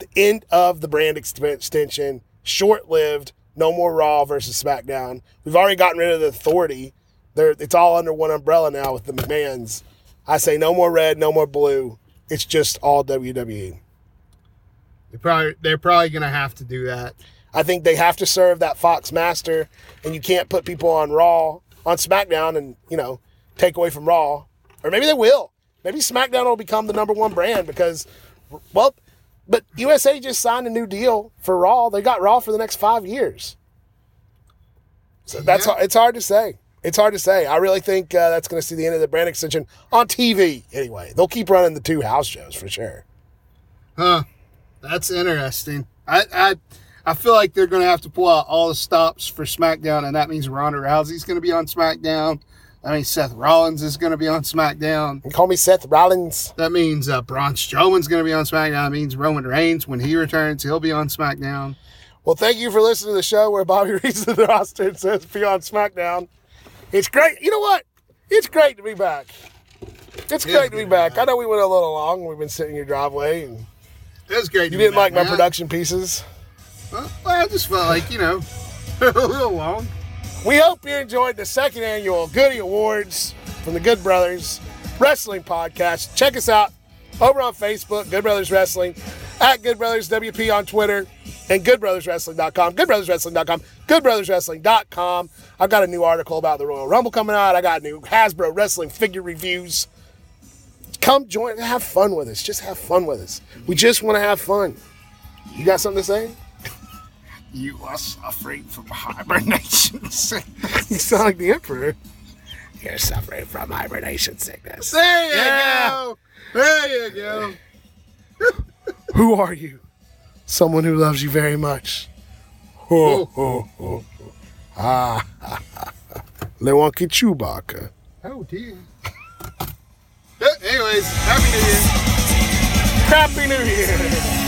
the 0.01 0.09
end 0.17 0.45
of 0.51 0.83
the 0.83 0.89
brand 0.89 1.17
extension, 1.17 2.21
short 2.43 2.91
lived, 2.91 3.33
no 3.57 3.73
more 3.73 3.95
Raw 3.95 4.27
versus 4.27 4.63
SmackDown. 4.63 5.23
We've 5.45 5.57
already 5.57 5.77
gotten 5.77 5.99
rid 5.99 6.13
of 6.13 6.21
the 6.21 6.27
authority. 6.27 6.93
They're, 7.35 7.53
it's 7.59 7.75
all 7.75 7.97
under 7.97 8.13
one 8.13 8.31
umbrella 8.31 8.71
now 8.71 8.93
with 8.93 9.05
the 9.05 9.13
McMahons. 9.13 9.83
I 10.27 10.37
say 10.39 10.59
no 10.59 10.75
more 10.75 10.91
red, 10.91 11.17
no 11.17 11.33
more 11.33 11.47
blue. 11.47 11.99
It's 12.29 12.45
just 12.45 12.79
all. 12.83 13.05
WWE. 13.05 13.79
They're 15.11 15.19
probably 15.21 15.55
they're 15.61 15.79
probably 15.79 16.09
gonna 16.09 16.31
have 16.31 16.55
to 16.57 16.65
do 16.65 16.87
that. 16.87 17.15
I 17.53 17.63
think 17.63 17.85
they 17.85 17.95
have 17.95 18.17
to 18.17 18.27
serve 18.27 18.59
that 18.59 18.79
Fox 18.79 19.13
master, 19.13 19.69
and 20.03 20.15
you 20.15 20.21
can't 20.21 20.49
put 20.49 20.65
people 20.65 20.89
on 20.89 21.13
Raw, 21.13 21.61
on 21.87 21.99
SmackDown, 21.99 22.57
and 22.57 22.77
you 22.89 22.97
know 22.97 23.21
take 23.57 23.77
away 23.77 23.91
from 23.91 24.07
Raw, 24.07 24.47
or 24.83 24.91
maybe 24.91 25.07
they 25.07 25.13
will. 25.13 25.53
Maybe 25.85 25.99
SmackDown 25.99 26.45
will 26.47 26.57
become 26.57 26.87
the 26.87 26.93
number 26.95 27.13
one 27.13 27.35
brand 27.35 27.67
because, 27.67 28.07
well, 28.73 28.95
but 29.47 29.65
USA 29.77 30.19
just 30.19 30.41
signed 30.41 30.67
a 30.67 30.71
new 30.71 30.87
deal 30.87 31.31
for 31.39 31.59
Raw. 31.59 31.91
They 31.91 32.01
got 32.01 32.23
Raw 32.23 32.41
for 32.41 32.51
the 32.53 32.59
next 32.59 32.77
five 32.77 33.07
years. 33.07 33.57
So 35.27 35.41
that's 35.41 35.67
Yeah. 35.67 35.77
it's 35.81 35.95
hard 35.95 36.15
to 36.15 36.21
say. 36.21 36.59
It's 36.83 36.97
hard 36.99 37.15
to 37.15 37.19
say. 37.19 37.47
I 37.47 37.57
really 37.57 37.81
think 37.81 38.15
uh, 38.15 38.31
that's 38.31 38.47
going 38.49 38.61
to 38.61 38.67
see 38.67 38.75
the 38.75 38.85
end 38.87 38.95
of 38.95 39.01
the 39.01 39.09
brand 39.09 39.29
extension 39.29 39.67
on 39.93 40.07
TV. 40.07 40.65
Anyway, 40.73 41.13
they'll 41.17 41.29
keep 41.29 41.49
running 41.49 41.75
the 41.75 41.81
two 41.81 42.03
house 42.03 42.27
shows 42.27 42.55
for 42.55 42.69
sure. 42.69 43.05
Huh. 43.97 44.25
That's 44.83 45.11
interesting. 45.11 45.87
I 46.07 46.25
I 46.33 46.55
I 47.07 47.15
feel 47.15 47.33
like 47.33 47.55
they're 47.55 47.67
gonna 47.67 47.87
have 47.87 48.03
to 48.03 48.11
pull 48.11 48.29
out 48.29 48.47
all 48.49 48.69
the 48.69 48.75
stops 48.75 49.27
for 49.27 49.45
SmackDown, 49.47 50.05
and 50.05 50.15
that 50.15 50.29
means 50.29 50.47
Ronda 50.47 50.79
Rousey's 50.79 51.25
gonna 51.25 51.41
be 51.41 51.53
on 51.53 51.65
SmackDown. 51.65 52.41
That 52.85 52.93
means 52.93 53.09
Seth 53.09 53.33
Rollins 53.33 53.83
is 53.83 53.97
gonna 53.97 54.19
be 54.19 54.29
on 54.29 54.43
SmackDown. 54.43 55.25
And 55.25 55.33
call 55.33 55.47
me 55.47 55.57
Seth 55.57 55.87
Rollins. 55.87 56.53
That 56.59 56.71
means 56.71 57.09
uh, 57.09 57.23
Braun 57.23 57.55
Strowman's 57.55 58.09
gonna 58.09 58.25
be 58.25 58.33
on 58.35 58.45
SmackDown. 58.45 58.85
That 58.87 58.93
means 58.93 59.17
Roman 59.17 59.47
Reigns, 59.47 59.89
when 59.89 60.01
he 60.01 60.15
returns, 60.17 60.63
he'll 60.63 60.81
be 60.81 60.93
on 60.93 61.09
SmackDown. 61.09 61.77
Well, 62.27 62.37
thank 62.37 62.59
you 62.59 62.71
for 62.71 62.83
listening 62.83 63.13
to 63.13 63.17
the 63.17 63.23
show 63.23 63.51
where 63.51 63.65
Bobby 63.65 63.93
reads 64.05 64.27
the 64.27 64.35
roster 64.35 64.89
and 64.89 64.99
says 64.99 65.25
be 65.25 65.43
on 65.45 65.61
SmackDown. 65.61 66.29
It's 66.93 67.09
great. 67.09 67.41
You 67.41 67.51
know 67.51 67.59
what? 67.59 67.85
It's 68.31 68.49
great 68.49 68.77
to 68.77 68.83
be 68.83 68.95
back. 68.95 69.27
It's 70.31 70.45
great 70.45 70.71
to 70.71 70.77
be 70.77 70.85
back. 70.85 71.17
I 71.19 71.25
know 71.25 71.37
we 71.37 71.47
went 71.47 71.63
a 71.63 71.67
little 71.67 71.93
long. 71.93 72.25
We've 72.27 72.39
been 72.39 72.49
sitting 72.51 72.73
in 72.73 72.77
your 72.77 72.85
driveway, 72.85 73.45
and 73.47 73.67
It 74.29 74.37
was 74.37 74.49
great. 74.51 74.73
you 74.73 74.79
didn't 74.79 74.95
like 74.97 75.15
back, 75.15 75.25
my 75.25 75.31
production 75.31 75.69
pieces. 75.69 76.23
Well, 76.93 77.11
I 77.27 77.47
just 77.47 77.67
felt 77.69 77.87
like 77.89 78.11
you 78.11 78.19
know 78.19 78.41
a 79.01 79.07
little 79.07 79.53
long. 79.53 79.87
We 80.45 80.59
hope 80.59 80.85
you 80.85 80.95
enjoyed 80.95 81.37
the 81.37 81.47
second 81.47 81.85
annual 81.85 82.27
Goody 82.27 82.59
Awards 82.59 83.35
from 83.63 83.73
the 83.73 83.81
Good 83.81 84.03
Brothers 84.03 84.61
Wrestling 84.99 85.43
Podcast. 85.43 86.15
Check 86.15 86.37
us 86.37 86.51
out 86.51 86.71
over 87.19 87.41
on 87.41 87.55
Facebook, 87.55 88.11
Good 88.11 88.23
Brothers 88.25 88.51
Wrestling, 88.51 88.95
at 89.41 89.63
Good 89.63 89.79
Brothers 89.79 90.07
WP 90.11 90.55
on 90.55 90.67
Twitter, 90.67 91.07
and 91.49 91.65
GoodBrothersWrestling.com, 91.65 92.75
GoodBrothersWrestling.com, 92.75 93.61
GoodBrothersWrestling.com. 93.89 95.31
I've 95.59 95.71
got 95.71 95.83
a 95.83 95.87
new 95.87 96.05
article 96.05 96.37
about 96.37 96.59
the 96.59 96.67
Royal 96.67 96.89
Rumble 96.89 97.11
coming 97.11 97.35
out. 97.35 97.57
I 97.57 97.63
got 97.63 97.83
new 97.83 98.01
Hasbro 98.01 98.55
Wrestling 98.55 98.91
figure 98.91 99.23
reviews. 99.23 99.89
Come 101.01 101.27
join, 101.27 101.57
have 101.57 101.83
fun 101.83 102.15
with 102.15 102.29
us. 102.29 102.43
Just 102.43 102.61
have 102.61 102.79
fun 102.79 103.07
with 103.07 103.21
us. 103.21 103.41
We 103.67 103.77
just 103.77 104.03
want 104.03 104.17
to 104.17 104.21
have 104.21 104.43
fun. 104.43 104.77
You 105.55 105.65
got 105.65 105.81
something 105.81 106.03
to 106.03 106.07
say? 106.07 106.31
You 107.55 107.79
are 107.85 107.97
suffering 107.97 108.65
from 108.65 108.87
hibernation 108.87 110.11
sickness. 110.11 110.91
You 110.91 110.99
sound 110.99 111.25
like 111.25 111.39
the 111.39 111.53
Emperor. 111.53 111.95
You're 112.83 112.99
suffering 112.99 113.45
from 113.47 113.71
hibernation 113.71 114.39
sickness. 114.39 114.91
There 114.91 115.29
you 115.29 115.35
Yeah. 115.37 115.89
go. 115.91 116.19
There 116.53 117.05
you 117.09 117.11
go. 117.15 117.53
Who 119.15 119.35
are 119.35 119.53
you? 119.55 119.79
Someone 120.47 120.83
who 120.85 120.97
loves 120.97 121.23
you 121.23 121.31
very 121.31 121.57
much. 121.57 122.09
Ho, 122.75 123.25
ho, 123.27 123.63
ho, 123.79 124.05
ho. 124.19 124.33
Ah, 124.77 125.25
ha, 125.41 125.63
ha, 125.75 125.93
ha. 126.13 126.23
Lewonki 126.61 127.07
Chewbacca. 127.09 127.91
Oh 128.25 128.43
dear. 128.43 128.75
Uh, 130.41 130.47
Anyways, 130.63 131.07
happy 131.25 131.51
New 131.53 131.65
Year. 131.71 131.81
Happy 133.09 133.47
New 133.47 133.65
Year! 133.65 134.44